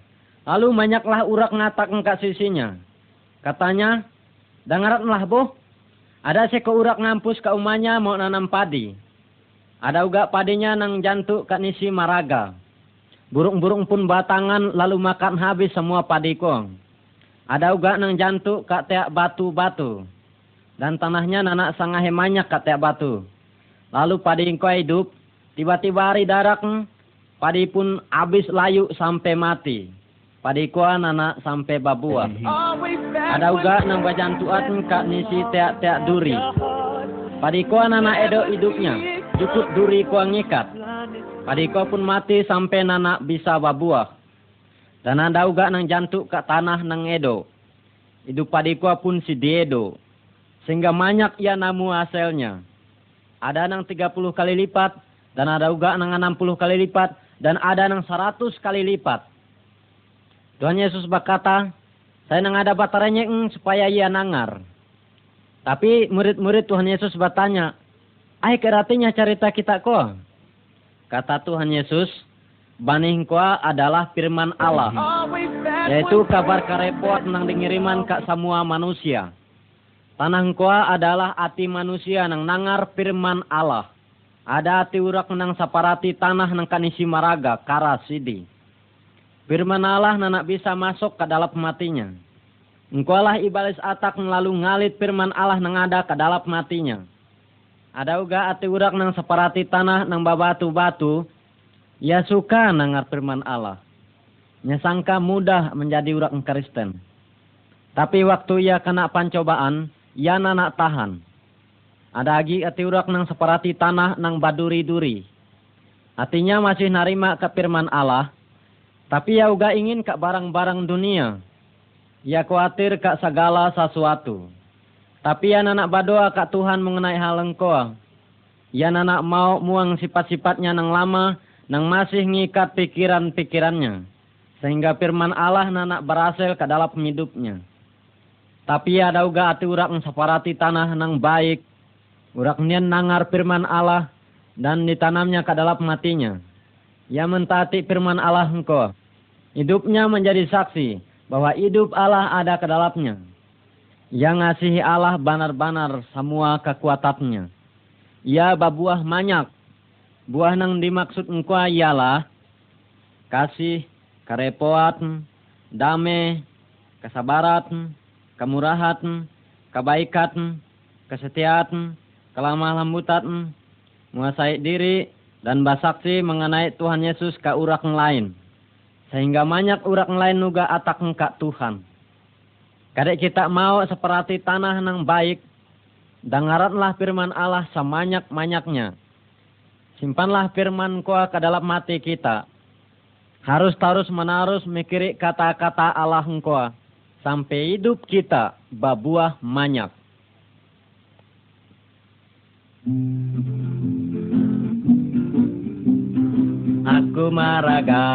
Lalu 0.47 0.71
banyaklah 0.71 1.27
urak 1.27 1.51
ngatak 1.51 1.91
kak 2.00 2.23
sisinya. 2.23 2.79
Katanya, 3.43 4.07
dengaratlah 4.63 5.27
boh, 5.27 5.51
ada 6.23 6.47
seko 6.47 6.79
urak 6.79 6.95
ngampus 6.95 7.43
ke 7.43 7.51
umanya 7.51 8.00
mau 8.00 8.15
nanam 8.15 8.47
padi. 8.47 8.95
Ada 9.83 10.07
juga 10.07 10.31
padinya 10.31 10.79
nang 10.79 11.03
jantuk 11.03 11.43
kat 11.43 11.59
nisi 11.59 11.91
maraga. 11.91 12.55
Burung-burung 13.35 13.83
pun 13.83 14.07
batangan 14.07 14.79
lalu 14.79 14.95
makan 14.95 15.35
habis 15.35 15.75
semua 15.75 16.00
padi 16.00 16.31
kong. 16.39 16.71
Ada 17.51 17.75
juga 17.75 18.00
nang 18.00 18.15
jantuk 18.15 18.63
kat 18.63 18.88
tiak 18.88 19.11
batu-batu. 19.11 20.07
Dan 20.79 20.95
tanahnya 20.95 21.43
nanak 21.43 21.75
sangat 21.75 22.07
banyak 22.07 22.47
kat 22.47 22.63
tiak 22.63 22.79
batu. 22.79 23.27
Lalu 23.91 24.15
padi 24.23 24.47
kau 24.55 24.71
hidup, 24.71 25.11
tiba-tiba 25.59 26.15
hari 26.15 26.23
darak, 26.23 26.63
padi 27.41 27.65
pun 27.65 27.98
habis 28.13 28.45
layu 28.53 28.86
sampai 28.93 29.33
mati. 29.33 29.89
Padi 30.41 30.69
kau 30.69 30.86
anak 30.86 31.41
sampai 31.41 31.81
babuah. 31.81 32.29
Ada 33.13 33.53
juga 33.53 33.86
nang 33.86 34.01
bajantuan 34.05 34.86
kat 34.86 35.05
nisi 35.10 35.41
tiak-tiak 35.50 36.05
duri. 36.05 36.38
Padi 37.41 37.62
kau 37.65 37.81
anak 37.81 38.29
edo 38.29 38.45
hidupnya 38.45 39.21
cukup 39.41 39.65
duri 39.74 40.05
ko 40.05 40.21
ngikat. 40.21 40.67
Padiko 41.41 41.89
pun 41.89 42.05
mati 42.05 42.45
sampai 42.45 42.86
nanak 42.86 43.25
bisa 43.25 43.57
babuah. 43.57 44.13
Dan 45.01 45.17
ada 45.17 45.50
juga 45.50 45.74
nang 45.74 45.89
jantuk 45.89 46.29
ke 46.29 46.38
tanah 46.45 46.86
nang 46.86 47.10
edo. 47.10 47.50
Itu 48.29 48.45
padiko 48.45 48.93
pun 49.01 49.17
si 49.25 49.33
diedo. 49.33 49.98
Sehingga 50.69 50.93
banyak 50.93 51.41
ia 51.41 51.57
namu 51.57 51.89
hasilnya. 51.89 52.62
Ada 53.41 53.65
nang 53.65 53.81
30 53.81 54.13
kali 54.13 54.53
lipat. 54.53 54.93
Dan 55.33 55.50
ada 55.50 55.74
juga 55.74 55.98
nang 55.98 56.13
60 56.13 56.53
kali 56.53 56.86
lipat. 56.86 57.17
Dan 57.41 57.57
ada 57.57 57.89
nang 57.89 58.05
100 58.05 58.38
kali 58.62 58.86
lipat. 58.86 59.25
Tuhan 60.62 60.77
Yesus 60.77 61.10
berkata, 61.10 61.74
saya 62.29 62.39
nang 62.45 62.53
ada 62.53 62.77
bataranya 62.77 63.25
supaya 63.50 63.89
ia 63.89 64.05
nangar. 64.05 64.62
Tapi 65.65 66.10
murid-murid 66.13 66.69
Tuhan 66.69 66.86
Yesus 66.86 67.17
bertanya, 67.17 67.74
Ay 68.41 68.57
keratinya 68.57 69.13
cerita 69.13 69.53
kita 69.53 69.86
ko. 69.86 70.17
Kata 71.05 71.45
Tuhan 71.45 71.69
Yesus, 71.69 72.10
baning 72.81 73.21
ko 73.29 73.38
adalah 73.38 74.10
firman 74.17 74.50
Allah. 74.57 74.89
Yaitu 75.93 76.25
kabar 76.25 76.65
karepot 76.65 77.21
nang 77.29 77.45
dingiriman 77.45 78.01
ke 78.10 78.17
semua 78.25 78.65
manusia. 78.65 79.29
Tanah 80.17 80.45
ko 80.57 80.69
adalah 80.69 81.38
hati 81.38 81.69
manusia 81.69 82.25
nang 82.25 82.50
nangar 82.50 82.89
firman 82.98 83.45
Allah. 83.50 83.90
Ada 84.51 84.84
hati 84.84 85.00
urak 85.00 85.31
nang 85.31 85.55
saparati 85.55 86.12
tanah 86.12 86.51
nang 86.51 86.67
kanisi 86.67 87.08
maraga, 87.08 87.55
karas 87.63 88.03
sidi. 88.03 88.43
Firman 89.48 89.79
Allah 89.79 90.20
nanak 90.20 90.43
bisa 90.43 90.75
masuk 90.75 91.15
ke 91.15 91.24
dalam 91.24 91.55
matinya. 91.55 92.12
Engkau 92.91 93.15
lah 93.15 93.39
ibalis 93.39 93.79
atak 93.79 94.20
lalu 94.20 94.51
ngalit 94.60 95.00
firman 95.00 95.31
Allah 95.39 95.55
nang 95.55 95.79
ada 95.79 96.03
ke 96.03 96.12
dalam 96.20 96.43
matinya. 96.43 97.00
Ada 97.96 98.20
juga 98.20 98.51
ati 98.51 98.67
urak 98.67 98.91
nang 98.91 99.15
separati 99.15 99.63
tanah 99.63 100.03
nang 100.03 100.20
babatu-batu. 100.20 101.24
Ya 102.03 102.20
suka 102.27 102.75
nangar 102.75 103.08
firman 103.08 103.48
Allah. 103.48 103.79
Nya 104.67 104.84
sangka 104.84 105.24
mudah 105.24 105.72
menjadi 105.72 106.12
urak 106.12 106.36
Kristen. 106.43 107.00
Tapi 107.96 108.27
waktu 108.27 108.67
ia 108.67 108.84
kena 108.84 109.08
pancobaan, 109.08 109.88
ia 110.12 110.36
nanak 110.36 110.75
tahan. 110.75 111.30
Ada 112.12 112.44
lagi 112.44 112.68
ati 112.68 112.84
urak 112.84 113.08
nang 113.08 113.24
separati 113.24 113.72
tanah 113.72 114.20
nang 114.20 114.36
baduri-duri. 114.36 115.24
Artinya 116.20 116.60
masih 116.60 116.91
narima 116.91 117.39
ke 117.39 117.48
firman 117.56 117.88
Allah. 117.88 118.36
Tapi 119.08 119.39
ia 119.39 119.48
juga 119.48 119.72
ingin 119.72 120.03
ke 120.03 120.12
barang-barang 120.12 120.84
dunia. 120.84 121.39
Ia 122.27 122.44
khawatir 122.44 123.00
ke 123.00 123.15
segala 123.24 123.72
sesuatu. 123.72 124.51
Tapi 125.24 125.56
ya 125.56 125.63
anak 125.63 125.88
berdoa 125.88 126.27
kak 126.36 126.51
Tuhan 126.51 126.84
mengenai 126.84 127.15
hal 127.15 127.39
engkau. 127.39 127.96
Ya 128.75 128.91
anak 128.91 129.24
mau 129.24 129.63
muang 129.63 129.96
sifat-sifatnya 129.96 130.75
nang 130.75 130.91
lama, 130.91 131.39
nang 131.72 131.88
masih 131.88 132.27
ngikat 132.27 132.75
pikiran-pikirannya. 132.75 134.03
Sehingga 134.60 135.00
firman 135.00 135.32
Allah 135.32 135.72
nanak 135.72 136.03
berhasil 136.03 136.60
ke 136.60 136.65
dalam 136.68 136.91
hidupnya. 136.91 137.63
Tapi 138.68 139.00
ada 139.00 139.24
juga 139.24 139.51
hati 139.51 139.63
urak 139.63 139.89
separati 140.03 140.53
tanah 140.60 140.91
nang 140.94 141.18
baik. 141.18 141.70
Urak 142.31 142.59
nian 142.63 142.88
nangar 142.88 143.27
firman 143.27 143.67
Allah 143.67 144.07
dan 144.55 144.88
ditanamnya 144.88 145.43
ke 145.43 145.51
dalam 145.51 145.79
matinya. 145.83 146.39
Ya 147.11 147.27
mentati 147.27 147.83
firman 147.83 148.19
Allah 148.19 148.47
engkau. 148.47 148.95
Hidupnya 149.51 150.07
menjadi 150.07 150.47
saksi 150.47 151.03
bahwa 151.27 151.51
hidup 151.55 151.91
Allah 151.91 152.39
ada 152.39 152.55
ke 152.55 152.63
dalamnya 152.63 153.19
yang 154.11 154.43
ngasihi 154.43 154.83
Allah 154.83 155.15
benar-benar 155.15 156.03
semua 156.11 156.59
kekuatannya. 156.59 157.47
Ia 158.27 158.53
babuah 158.59 159.01
banyak. 159.01 159.47
Buah 160.27 160.53
nang 160.53 160.83
dimaksud 160.83 161.31
engkau 161.31 161.57
ialah 161.57 162.27
kasih, 163.31 163.88
karepoat, 164.27 165.00
damai, 165.71 166.43
kesabaran, 167.00 167.95
kemurahan, 168.35 169.25
kebaikan, 169.71 170.59
kesetiaan, 171.07 171.95
kelamah 172.35 172.81
lembutan, 172.81 173.51
menguasai 174.15 174.59
diri, 174.59 175.11
dan 175.41 175.65
basaksi 175.65 176.21
mengenai 176.21 176.73
Tuhan 176.77 177.01
Yesus 177.01 177.35
ke 177.41 177.50
urak 177.51 177.81
lain. 177.83 178.38
Sehingga 179.11 179.43
banyak 179.43 179.83
urak 179.83 180.07
lain 180.07 180.39
juga 180.39 180.69
atak 180.71 181.03
engkak 181.03 181.35
Tuhan. 181.41 181.83
Kadek 182.95 183.27
kita 183.27 183.47
mau 183.47 183.83
seperti 183.88 184.39
tanah 184.39 184.79
nang 184.83 185.03
baik, 185.03 185.39
dengaranlah 186.23 186.95
firman 186.95 187.31
Allah 187.35 187.67
semanyak-manyaknya. 187.75 188.95
Simpanlah 190.00 190.50
firman 190.51 191.05
kuah 191.05 191.29
ke 191.29 191.38
dalam 191.38 191.63
mati 191.63 192.01
kita. 192.01 192.47
Harus 193.41 193.73
terus 193.77 194.09
menerus 194.13 194.65
mikiri 194.69 195.17
kata-kata 195.17 195.93
Allah 195.97 196.25
engkau 196.25 196.69
sampai 197.25 197.77
hidup 197.77 198.05
kita 198.05 198.53
babuah 198.69 199.38
manyak. 199.41 199.89
Aku 202.81 202.89
maraga 207.29 208.09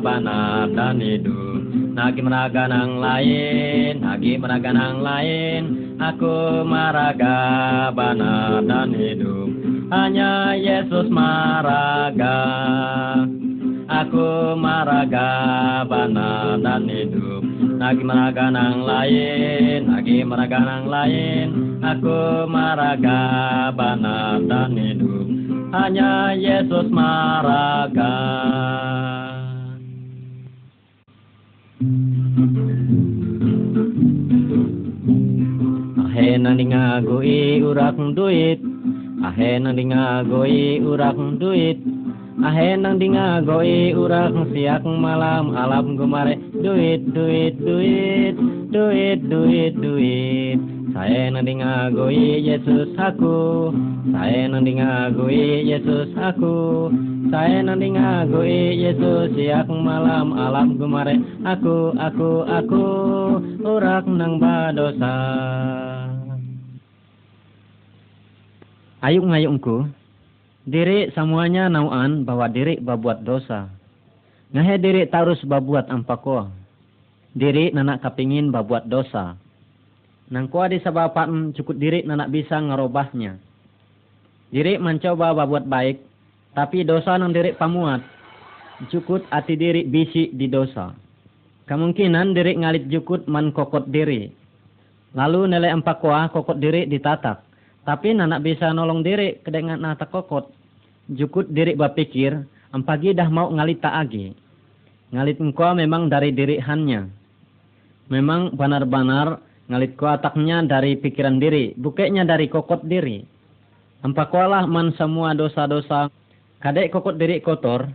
benar 0.00 0.72
dan 0.72 1.04
hidup 1.04 1.60
Nagi 1.92 2.24
meraga 2.24 2.64
nang 2.64 2.96
lain, 2.96 4.00
nagi 4.00 4.40
meraga 4.40 4.72
nang 4.72 5.04
lain, 5.04 5.96
aku 6.00 6.64
maraga 6.64 7.92
benar 7.92 8.64
dan 8.64 8.96
hidup. 8.96 9.52
Hanya 9.92 10.56
Yesus 10.56 11.12
maraga, 11.12 12.40
aku 13.84 14.56
maraga 14.56 15.28
bana 15.84 16.56
dan 16.56 16.88
hidup 16.88 17.45
Nagi 17.76 18.00
maraga 18.08 18.48
nang 18.48 18.88
lain, 18.88 19.84
nagi 19.84 20.24
maraga 20.24 20.64
nang 20.64 20.88
lain. 20.88 21.48
Aku 21.84 22.48
maraga 22.48 23.20
bana 23.76 24.40
dan 24.40 24.72
hidup. 24.72 25.28
Hanya 25.76 26.32
Yesus 26.32 26.88
maraga 26.88 28.16
Ahe 36.00 36.40
nang 36.40 36.56
dingagoi 36.56 37.60
urak 37.60 38.00
duit. 38.16 38.56
Ahe 39.20 39.60
nang 39.60 39.76
dingagoi 39.76 40.80
urak 40.80 41.20
duit 41.36 41.76
Ahe 42.36 42.76
nang 42.76 43.00
dingagoi 43.00 43.96
urak 43.96 44.52
siak 44.52 44.84
malam 44.84 45.56
alam 45.56 45.96
gumare 45.96 46.36
duit 46.52 47.00
duit 47.08 47.56
duit 47.56 48.36
duit 48.68 49.20
duit 49.24 49.72
duit. 49.80 50.60
Saya 50.92 51.32
nang 51.32 51.48
dingagoi 51.48 52.44
Yesus 52.44 52.92
aku. 53.00 53.72
Saya 54.12 54.52
nang 54.52 54.68
dingagoi 54.68 55.64
Yesus 55.64 56.12
aku. 56.12 56.92
Saya 57.32 57.64
nang 57.64 57.80
dingagoi 57.80 58.84
Yesus 58.84 59.32
siak 59.32 59.72
malam 59.72 60.36
alam 60.36 60.76
gumare 60.76 61.16
aku 61.40 61.96
aku 61.96 62.44
aku 62.44 62.86
urak 63.64 64.04
nang 64.12 64.36
badosa. 64.36 65.16
Ayuk 69.00 69.24
ngayungku, 69.24 69.88
diri 70.66 71.14
semuanya 71.14 71.70
nauan 71.70 72.26
bahwa 72.26 72.50
diri 72.50 72.82
babuat 72.82 73.22
dosa. 73.22 73.70
Ngahe 74.50 74.82
diri 74.82 75.02
tarus 75.06 75.38
babuat 75.46 75.86
ampako. 75.86 76.50
Diri 77.32 77.70
nanak 77.70 78.02
kapingin 78.02 78.50
babuat 78.50 78.90
dosa. 78.90 79.38
Nang 80.26 80.50
kuah 80.50 80.66
disabapan 80.66 81.54
cukup 81.54 81.78
diri 81.78 82.02
nanak 82.02 82.34
bisa 82.34 82.58
ngerubahnya. 82.58 83.38
Diri 84.50 84.74
mencoba 84.78 85.34
babuat 85.38 85.70
baik, 85.70 86.02
tapi 86.50 86.82
dosa 86.82 87.14
nang 87.14 87.30
diri 87.30 87.54
pamuat. 87.54 88.02
Cukup 88.90 89.22
hati 89.30 89.54
diri 89.54 89.86
bisi 89.86 90.34
di 90.34 90.50
dosa. 90.50 90.90
Kemungkinan 91.70 92.34
diri 92.34 92.58
ngalit 92.58 92.90
jukut 92.90 93.30
man 93.30 93.54
kokot 93.54 93.86
diri. 93.86 94.30
Lalu 95.14 95.46
nilai 95.46 95.70
empat 95.74 96.02
kuah 96.02 96.26
kokot 96.34 96.58
diri 96.58 96.90
ditatak. 96.90 97.45
Tapi 97.86 98.18
nanak 98.18 98.42
bisa 98.42 98.74
nolong 98.74 99.06
diri 99.06 99.38
kedengan 99.46 99.78
nata 99.78 100.10
kokot. 100.10 100.50
Jukut 101.06 101.46
diri 101.54 101.78
berpikir, 101.78 102.34
ampagi 102.74 103.14
dah 103.14 103.30
mau 103.30 103.46
ngalit 103.54 103.78
tak 103.78 103.94
agi. 103.94 104.34
Ngalit 105.14 105.38
engkau 105.38 105.70
memang 105.70 106.10
dari 106.10 106.34
diri 106.34 106.58
hanya. 106.58 107.06
Memang 108.10 108.58
benar-benar 108.58 109.38
ngalit 109.70 109.94
kau 109.94 110.10
ataknya 110.10 110.66
dari 110.66 110.98
pikiran 110.98 111.38
diri, 111.38 111.78
bukanya 111.78 112.26
dari 112.26 112.50
kokot 112.50 112.82
diri. 112.82 113.22
Ampakualah 114.02 114.66
man 114.66 114.90
semua 114.98 115.30
dosa-dosa. 115.38 116.10
Kadek 116.58 116.90
kokot 116.90 117.14
diri 117.14 117.38
kotor, 117.38 117.86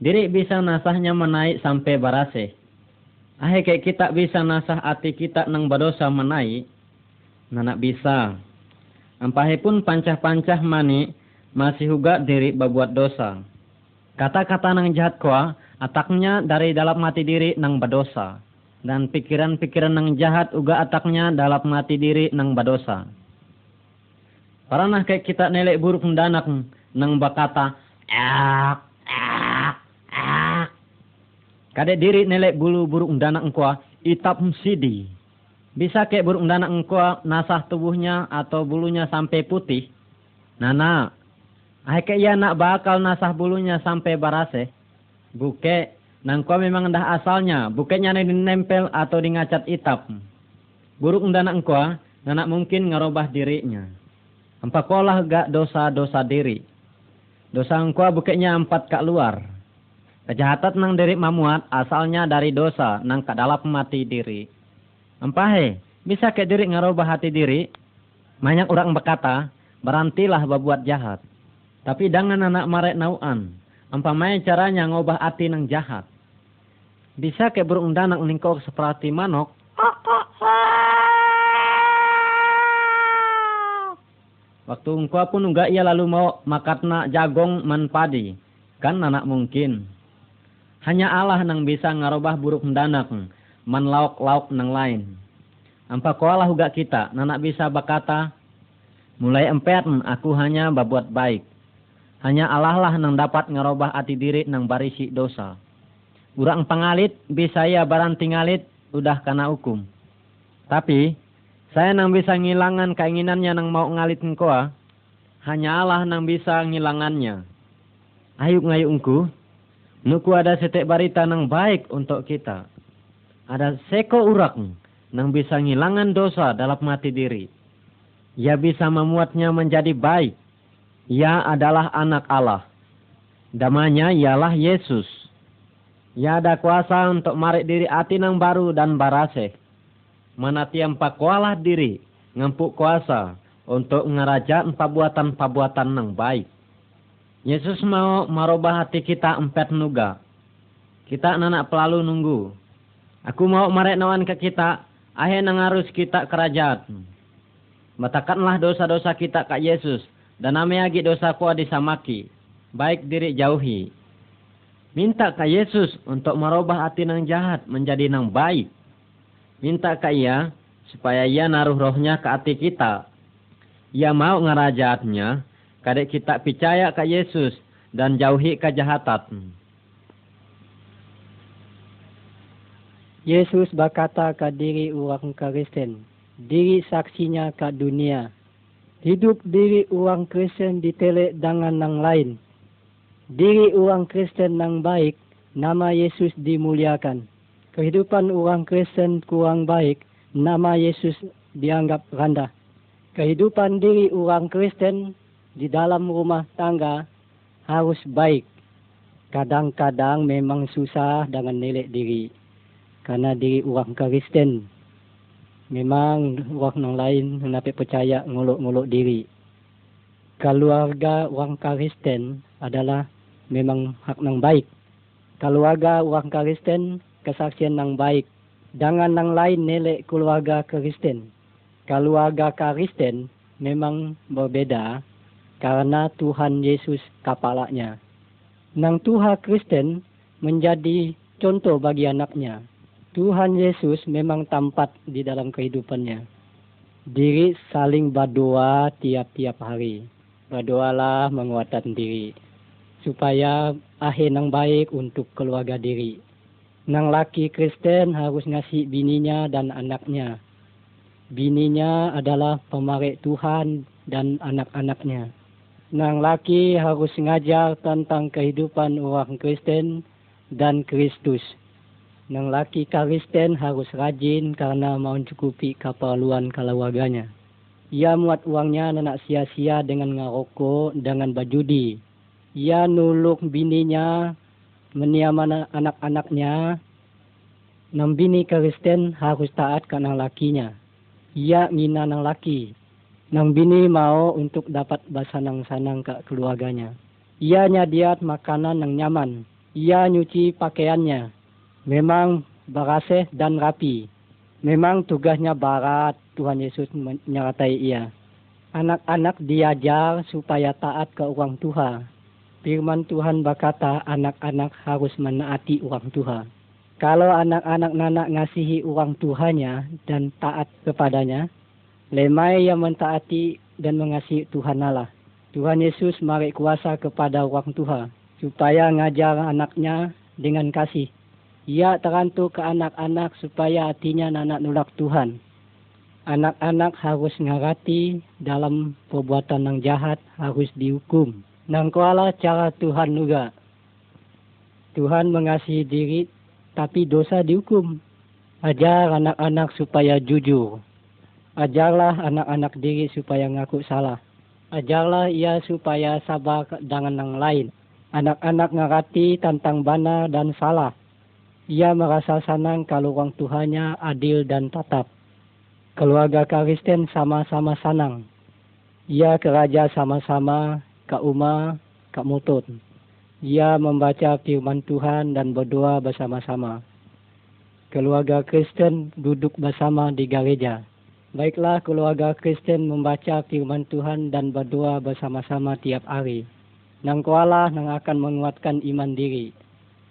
diri 0.00 0.24
bisa 0.32 0.64
nasahnya 0.64 1.12
menaik 1.12 1.60
sampai 1.60 2.00
barase. 2.00 2.56
Ahe 3.44 3.60
kayak 3.60 3.84
kita 3.84 4.08
bisa 4.16 4.40
nasah 4.40 4.80
hati 4.80 5.12
kita 5.12 5.44
nang 5.52 5.68
berdosa 5.68 6.08
menaik, 6.08 6.64
nanak 7.52 7.76
bisa. 7.76 8.40
Ampahe 9.24 9.56
pun 9.56 9.80
pancah-pancah 9.80 10.60
mani 10.60 11.16
masih 11.56 11.96
juga 11.96 12.20
diri 12.20 12.52
berbuat 12.52 12.92
dosa. 12.92 13.40
Kata-kata 14.20 14.76
nang 14.76 14.92
jahat 14.92 15.16
kuah 15.16 15.56
ataknya 15.80 16.44
dari 16.44 16.76
dalam 16.76 17.00
mati 17.00 17.24
diri 17.24 17.56
nang 17.56 17.80
berdosa. 17.80 18.36
Dan 18.84 19.08
pikiran-pikiran 19.08 19.96
nang 19.96 20.12
jahat 20.20 20.52
juga 20.52 20.84
ataknya 20.84 21.32
dalam 21.32 21.64
mati 21.64 21.96
diri 21.96 22.28
nang 22.36 22.52
berdosa. 22.52 23.08
Pernah 24.68 25.00
kayak 25.08 25.24
kita 25.24 25.48
nelek 25.48 25.80
buruk 25.80 26.04
mendanak 26.04 26.44
nang 26.92 27.16
bakata 27.16 27.80
ak 28.12 28.84
ak 29.08 29.76
ak. 30.12 30.68
Kadek 31.72 31.96
diri 31.96 32.28
nelek 32.28 32.60
bulu 32.60 32.84
buruk 32.84 33.08
mendanak 33.08 33.48
kuah 33.56 33.80
itap 34.04 34.36
sidi. 34.60 35.13
Bisa 35.74 36.06
kayak 36.06 36.22
burung 36.22 36.46
dana 36.46 36.70
engkau 36.70 37.18
nasah 37.26 37.66
tubuhnya 37.66 38.30
atau 38.30 38.62
bulunya 38.62 39.10
sampai 39.10 39.42
putih. 39.42 39.90
Nana, 40.62 41.10
kayak 41.82 42.14
ya 42.22 42.38
nak 42.38 42.54
bakal 42.54 43.02
nasah 43.02 43.34
bulunya 43.34 43.82
sampai 43.82 44.14
barase. 44.14 44.70
Buke, 45.34 45.98
nangko 46.22 46.62
memang 46.62 46.94
dah 46.94 47.18
asalnya. 47.18 47.74
Bukenya 47.74 48.14
nih 48.14 48.22
dinempel 48.22 48.86
atau 48.94 49.18
di 49.18 49.34
ngacat 49.34 49.66
itap. 49.66 50.06
Burung 51.02 51.34
dana 51.34 51.50
engkau, 51.50 51.98
nana 52.22 52.46
mungkin 52.46 52.94
ngerubah 52.94 53.34
dirinya. 53.34 53.82
Empat 54.62 54.86
kolah 54.86 55.26
gak 55.26 55.50
dosa-dosa 55.50 56.22
diri. 56.22 56.62
Dosa 57.50 57.82
engkau 57.82 58.14
bukenya 58.14 58.54
empat 58.54 58.86
kak 58.86 59.02
luar. 59.02 59.42
Kejahatan 60.24 60.80
nang 60.80 60.96
diri 60.96 61.18
mamuat 61.18 61.68
asalnya 61.68 62.24
dari 62.24 62.48
dosa 62.48 63.02
nang 63.04 63.26
kak 63.26 63.36
dalam 63.36 63.60
mati 63.68 64.08
diri. 64.08 64.48
Empahe, 65.24 65.80
bisa 66.04 66.28
ke 66.36 66.44
diri 66.44 66.68
ngarubah 66.68 67.16
hati 67.16 67.32
diri. 67.32 67.72
Banyak 68.44 68.68
orang 68.68 68.92
berkata, 68.92 69.48
berantilah 69.80 70.44
berbuat 70.44 70.84
jahat. 70.84 71.24
Tapi 71.80 72.12
dengan 72.12 72.44
anak 72.44 72.68
marek 72.68 72.92
nauan. 72.92 73.56
Ampamai 73.88 74.44
caranya 74.44 74.84
ngubah 74.84 75.16
hati 75.16 75.48
nang 75.48 75.64
jahat. 75.64 76.04
Bisa 77.16 77.48
ke 77.48 77.64
burung 77.64 77.96
danak 77.96 78.20
ningkau 78.20 78.60
seperti 78.68 79.08
manok. 79.08 79.48
Waktu 84.68 84.90
engkau 84.92 85.24
pun 85.32 85.44
enggak 85.48 85.72
ia 85.72 85.84
lalu 85.88 86.04
mau 86.04 86.44
makatna 86.44 87.08
jagong 87.08 87.64
man 87.64 87.88
padi. 87.88 88.36
Kan 88.76 89.00
anak 89.00 89.24
mungkin. 89.24 89.88
Hanya 90.84 91.08
Allah 91.08 91.40
nang 91.48 91.64
bisa 91.64 91.88
ngarubah 91.88 92.36
buruk 92.36 92.60
danak 92.76 93.08
man 93.64 93.88
lauk-lauk 93.88 94.52
nang 94.52 94.70
lain. 94.70 95.02
Ampa 95.88 96.16
kualah 96.16 96.48
juga 96.48 96.68
kita, 96.72 97.12
nanak 97.12 97.44
bisa 97.44 97.68
berkata, 97.68 98.32
mulai 99.20 99.48
empat 99.52 99.84
aku 100.08 100.32
hanya 100.36 100.72
berbuat 100.72 101.12
baik. 101.12 101.44
Hanya 102.24 102.48
Allah 102.48 102.80
lah 102.80 102.94
nang 102.96 103.20
dapat 103.20 103.52
ngerubah 103.52 103.92
hati 103.92 104.16
diri 104.16 104.48
nang 104.48 104.64
barisi 104.64 105.12
dosa. 105.12 105.60
Urang 106.40 106.64
pangalit 106.64 107.12
bisa 107.28 107.68
ya 107.68 107.84
barang 107.84 108.16
tinggalit 108.16 108.64
udah 108.96 109.20
kena 109.20 109.52
hukum. 109.52 109.84
Tapi 110.72 111.12
saya 111.76 111.92
nang 111.92 112.16
bisa 112.16 112.32
ngilangan 112.32 112.96
keinginannya 112.96 113.52
nang 113.52 113.68
mau 113.68 113.84
ngalit 113.92 114.24
engkoa, 114.24 114.72
hanya 115.44 115.84
Allah 115.84 116.08
nang 116.08 116.24
bisa 116.24 116.64
ngilangannya. 116.64 117.44
Ayo 118.40 118.64
ngayungku, 118.64 119.28
nuku 120.08 120.30
ada 120.32 120.56
setek 120.56 120.88
barita 120.88 121.28
nang 121.28 121.44
baik 121.44 121.92
untuk 121.92 122.24
kita 122.24 122.72
ada 123.44 123.76
seko 123.92 124.32
urak 124.32 124.56
yang 125.12 125.28
bisa 125.28 125.60
ngilangan 125.60 126.16
dosa 126.16 126.56
dalam 126.56 126.80
mati 126.80 127.12
diri. 127.12 127.44
Ia 128.40 128.56
bisa 128.58 128.88
memuatnya 128.88 129.52
menjadi 129.54 129.92
baik. 129.94 130.34
Ia 131.12 131.44
adalah 131.44 131.92
anak 131.92 132.24
Allah. 132.26 132.64
Damanya 133.54 134.10
ialah 134.10 134.56
Yesus. 134.56 135.06
Ia 136.18 136.42
ada 136.42 136.58
kuasa 136.58 137.12
untuk 137.12 137.36
marik 137.38 137.68
diri 137.68 137.86
hati 137.86 138.18
yang 138.18 138.40
baru 138.40 138.74
dan 138.74 138.98
barase. 138.98 139.54
Mana 140.34 140.66
tiang 140.66 140.98
pakualah 140.98 141.54
diri, 141.54 142.02
ngempuk 142.34 142.74
kuasa 142.74 143.38
untuk 143.70 144.02
ngerajaan 144.08 144.74
pabuatan-pabuatan 144.74 145.94
yang 145.94 146.10
baik. 146.16 146.50
Yesus 147.46 147.78
mau 147.86 148.26
merubah 148.26 148.82
hati 148.82 149.04
kita 149.04 149.38
empat 149.38 149.70
nuga. 149.70 150.18
Kita 151.06 151.36
anak 151.38 151.70
pelalu 151.70 152.02
nunggu 152.02 152.63
Aku 153.24 153.48
mau 153.48 153.72
marek 153.72 153.96
nawan 153.96 154.28
ke 154.28 154.36
kita, 154.36 154.84
ahe 155.16 155.40
nang 155.40 155.56
harus 155.56 155.88
kita 155.96 156.28
kerajaan. 156.28 157.08
Batakanlah 157.96 158.60
dosa-dosa 158.60 159.16
kita 159.16 159.48
ke 159.48 159.56
Yesus, 159.64 160.04
dan 160.36 160.60
agi 160.60 161.00
dosa 161.00 161.32
kuah 161.32 161.56
disamaki, 161.56 162.28
baik 162.76 163.08
diri 163.08 163.32
jauhi. 163.32 163.88
Minta 164.92 165.32
ke 165.32 165.48
Yesus 165.48 165.96
untuk 166.04 166.36
merubah 166.36 166.86
hati 166.86 167.08
nang 167.08 167.24
jahat 167.24 167.64
menjadi 167.64 168.12
nang 168.12 168.28
baik. 168.28 168.68
Minta 169.58 169.96
ke 169.96 170.12
ia, 170.12 170.52
supaya 170.92 171.24
ia 171.24 171.48
naruh 171.48 171.74
rohnya 171.74 172.20
ke 172.20 172.28
hati 172.28 172.54
kita. 172.60 173.08
Ia 173.94 174.12
mau 174.12 174.36
ngerajaatnya, 174.42 175.42
kadek 175.80 176.12
kita 176.12 176.44
percaya 176.44 176.92
ke 176.92 177.08
Yesus, 177.08 177.56
dan 177.94 178.18
jauhi 178.20 178.58
kejahatan. 178.58 179.54
Yesus 183.24 183.72
berkata 183.72 184.36
ke 184.36 184.52
diri 184.52 184.92
orang 184.92 185.32
Kristen, 185.32 186.04
diri 186.44 186.84
saksinya 186.92 187.56
ke 187.56 187.72
dunia. 187.72 188.28
Hidup 189.00 189.40
diri 189.48 189.88
orang 189.88 190.28
Kristen 190.28 190.84
ditelek 190.84 191.40
dengan 191.40 191.80
yang 191.80 192.04
lain. 192.04 192.28
Diri 193.32 193.72
orang 193.72 194.04
Kristen 194.04 194.60
yang 194.60 194.84
baik 194.84 195.16
nama 195.56 195.88
Yesus 195.88 196.36
dimuliakan. 196.36 197.24
Kehidupan 197.72 198.28
orang 198.28 198.68
Kristen 198.68 199.24
kurang 199.24 199.64
baik, 199.64 200.04
nama 200.36 200.76
Yesus 200.76 201.16
dianggap 201.56 202.04
rendah. 202.12 202.52
Kehidupan 203.16 203.80
diri 203.80 204.12
orang 204.12 204.52
Kristen 204.52 205.16
di 205.56 205.72
dalam 205.72 206.12
rumah 206.12 206.44
tangga 206.60 207.08
harus 207.64 207.98
baik. 208.04 208.44
Kadang-kadang 209.32 210.28
memang 210.28 210.68
susah 210.76 211.24
dengan 211.24 211.56
nilai 211.56 211.88
diri. 211.88 212.43
Karena 213.04 213.36
diri 213.36 213.60
orang 213.60 213.92
Kristen 213.92 214.64
memang 215.68 216.40
orang 216.56 216.96
lain 216.96 217.24
mendapat 217.40 217.76
percaya 217.76 218.24
nguluk-nguluk 218.24 218.88
diri. 218.88 219.28
Keluarga 220.40 221.28
orang 221.28 221.56
Kristen 221.60 222.40
adalah 222.64 223.08
memang 223.48 223.92
hak 224.08 224.18
yang 224.20 224.40
baik. 224.40 224.64
Keluarga 225.40 226.00
orang 226.00 226.32
Kristen 226.32 227.00
kesaksian 227.24 227.76
yang 227.76 227.96
baik. 227.96 228.28
Dengan 228.74 229.14
yang 229.14 229.38
lain 229.38 229.60
nilai 229.70 230.02
keluarga 230.10 230.66
Kristen. 230.66 231.30
Keluarga 231.86 232.50
Kristen 232.50 233.30
memang 233.62 234.18
berbeda 234.32 234.98
karena 235.62 236.10
Tuhan 236.18 236.64
Yesus 236.64 236.98
kepalanya. 237.22 237.96
Nang 238.74 238.98
Tuhan 239.00 239.38
Kristen 239.44 240.02
menjadi 240.42 241.14
contoh 241.38 241.78
bagi 241.78 242.10
anaknya. 242.10 242.58
Tuhan 243.14 243.54
Yesus 243.54 244.02
memang 244.10 244.42
tampak 244.50 244.90
di 245.06 245.22
dalam 245.22 245.54
kehidupannya. 245.54 246.26
Diri 247.06 247.54
saling 247.70 248.10
berdoa 248.10 248.90
tiap-tiap 248.98 249.54
hari. 249.62 250.02
Berdoalah 250.50 251.30
menguatkan 251.30 251.94
diri. 251.94 252.34
Supaya 253.06 253.70
akhir 254.02 254.34
yang 254.34 254.50
baik 254.50 254.90
untuk 254.90 255.30
keluarga 255.38 255.78
diri. 255.78 256.18
Nang 256.90 257.14
laki 257.14 257.54
Kristen 257.54 258.18
harus 258.18 258.42
ngasih 258.50 258.90
bininya 258.90 259.46
dan 259.46 259.70
anaknya. 259.70 260.42
Bininya 261.30 262.18
adalah 262.18 262.58
pemarek 262.66 263.22
Tuhan 263.22 263.86
dan 264.10 264.42
anak-anaknya. 264.42 265.30
Nang 265.94 266.18
laki 266.18 266.74
harus 266.74 267.14
ngajar 267.14 267.78
tentang 267.78 268.26
kehidupan 268.34 268.98
orang 268.98 269.38
Kristen 269.38 270.02
dan 270.50 270.82
Kristus 270.82 271.46
Nang 272.24 272.48
laki 272.48 272.88
Kristen 272.88 273.52
harus 273.52 273.84
rajin 273.92 274.56
karena 274.56 274.96
mau 274.96 275.12
mencukupi 275.12 275.76
keperluan 275.76 276.48
keluarganya. 276.48 277.28
Ia 277.92 278.16
muat 278.16 278.48
uangnya 278.48 278.96
nak 278.96 279.20
sia-sia 279.28 279.84
dengan 279.84 280.16
ngerokok, 280.16 280.96
dengan 281.04 281.36
berjudi. 281.36 282.00
Ia 282.56 282.88
nuluk 282.88 283.44
bininya, 283.44 284.32
meniaman 284.96 285.68
anak-anaknya. 285.68 286.80
Nang 287.92 288.16
bini 288.16 288.48
Kristen 288.48 289.12
harus 289.20 289.52
taat 289.52 289.84
ke 289.84 290.00
nang 290.00 290.16
lakinya. 290.16 290.72
Ia 291.36 291.68
ngina 291.68 292.08
nang 292.08 292.24
laki. 292.24 292.72
Nang 293.36 293.52
bini 293.52 293.84
mau 293.84 294.32
untuk 294.32 294.64
dapat 294.72 295.04
basanang-sanang 295.12 296.00
ke 296.00 296.24
keluarganya. 296.24 296.96
Ia 297.36 297.68
nyadiat 297.68 298.24
makanan 298.24 298.80
yang 298.80 298.92
nyaman. 298.96 299.44
Ia 299.76 300.08
nyuci 300.08 300.56
pakaiannya 300.56 301.33
memang 301.84 302.44
berasih 302.68 303.28
dan 303.32 303.60
rapi. 303.60 304.08
Memang 304.64 305.04
tugasnya 305.04 305.52
barat, 305.52 306.16
Tuhan 306.40 306.64
Yesus 306.64 306.88
menyertai 306.96 307.76
ia. 307.76 308.08
Anak-anak 308.72 309.36
diajar 309.44 310.24
supaya 310.32 310.72
taat 310.74 311.12
ke 311.14 311.22
orang 311.22 311.60
tua. 311.60 312.02
Firman 312.64 313.04
Tuhan 313.04 313.44
berkata 313.44 314.00
anak-anak 314.08 314.72
harus 314.88 315.12
menaati 315.20 315.84
orang 315.84 316.08
tua. 316.10 316.48
Kalau 316.96 317.28
anak-anak 317.28 317.92
nanak 317.92 318.28
ngasihi 318.32 318.80
orang 318.88 319.12
tuanya 319.20 319.84
dan 320.08 320.32
taat 320.40 320.64
kepadanya, 320.88 321.52
lemai 322.08 322.64
yang 322.64 322.80
mentaati 322.80 323.60
dan 323.76 324.00
mengasihi 324.00 324.48
Tuhan 324.48 324.80
Allah. 324.80 325.12
Tuhan 325.52 325.84
Yesus 325.84 326.18
mari 326.24 326.50
kuasa 326.50 326.96
kepada 326.96 327.44
orang 327.44 327.70
tua 327.76 328.08
supaya 328.40 328.90
ngajar 328.90 329.38
anaknya 329.38 330.10
dengan 330.40 330.72
kasih 330.74 331.13
ia 331.64 331.96
terantu 331.96 332.52
ke 332.52 332.60
anak-anak 332.60 333.32
supaya 333.40 333.88
hatinya 333.88 334.28
anak 334.28 334.60
nulak 334.60 334.88
Tuhan. 335.00 335.40
Anak-anak 336.28 336.92
harus 337.00 337.32
ngarati 337.40 338.20
dalam 338.40 338.96
perbuatan 339.08 339.64
yang 339.64 339.78
jahat 339.80 340.20
harus 340.36 340.68
dihukum. 340.76 341.40
Nang 341.68 341.88
kuala 341.88 342.36
cara 342.36 342.68
Tuhan 342.76 343.16
juga. 343.16 343.48
Tuhan 344.92 345.32
mengasihi 345.32 345.84
diri 345.88 346.20
tapi 346.76 347.08
dosa 347.08 347.40
dihukum. 347.40 347.96
Ajar 348.64 349.16
anak-anak 349.16 349.72
supaya 349.76 350.20
jujur. 350.20 350.80
Ajarlah 351.56 352.28
anak-anak 352.28 352.72
diri 352.80 353.08
supaya 353.12 353.48
ngaku 353.48 353.84
salah. 353.88 354.20
Ajarlah 354.68 355.32
ia 355.32 355.60
supaya 355.64 356.20
sabar 356.28 356.68
dengan 356.80 357.20
yang 357.20 357.32
lain. 357.40 357.66
Anak-anak 358.16 358.72
ngarati 358.72 359.40
tentang 359.40 359.80
bana 359.84 360.28
dan 360.28 360.52
salah 360.56 360.92
ia 361.64 361.96
merasa 361.96 362.44
senang 362.44 362.84
kalau 362.84 363.16
orang 363.16 363.32
Tuhannya 363.40 363.96
adil 363.96 364.44
dan 364.44 364.68
tatap. 364.68 365.08
Keluarga 365.96 366.44
Kristen 366.44 367.08
sama-sama 367.08 367.72
senang. 367.80 368.28
Ia 369.08 369.40
keraja 369.40 369.88
sama-sama 369.96 370.84
ke 371.08 371.16
Uma, 371.16 371.80
ke 372.12 372.20
Mutut. 372.20 372.68
Ia 373.40 373.80
membaca 373.80 374.36
firman 374.44 374.84
Tuhan 374.84 375.32
dan 375.32 375.56
berdoa 375.56 376.04
bersama-sama. 376.04 376.84
Keluarga 377.88 378.44
Kristen 378.44 379.08
duduk 379.16 379.56
bersama 379.56 380.12
di 380.12 380.28
gereja. 380.28 380.84
Baiklah 381.32 381.80
keluarga 381.80 382.36
Kristen 382.36 382.92
membaca 382.92 383.40
firman 383.48 383.88
Tuhan 383.88 384.28
dan 384.28 384.52
berdoa 384.52 385.00
bersama-sama 385.00 385.80
tiap 385.80 386.04
hari. 386.04 386.44
Nang 387.00 387.24
kuala 387.24 387.72
nang 387.72 387.88
akan 387.88 388.18
menguatkan 388.20 388.84
iman 388.84 389.16
diri. 389.16 389.52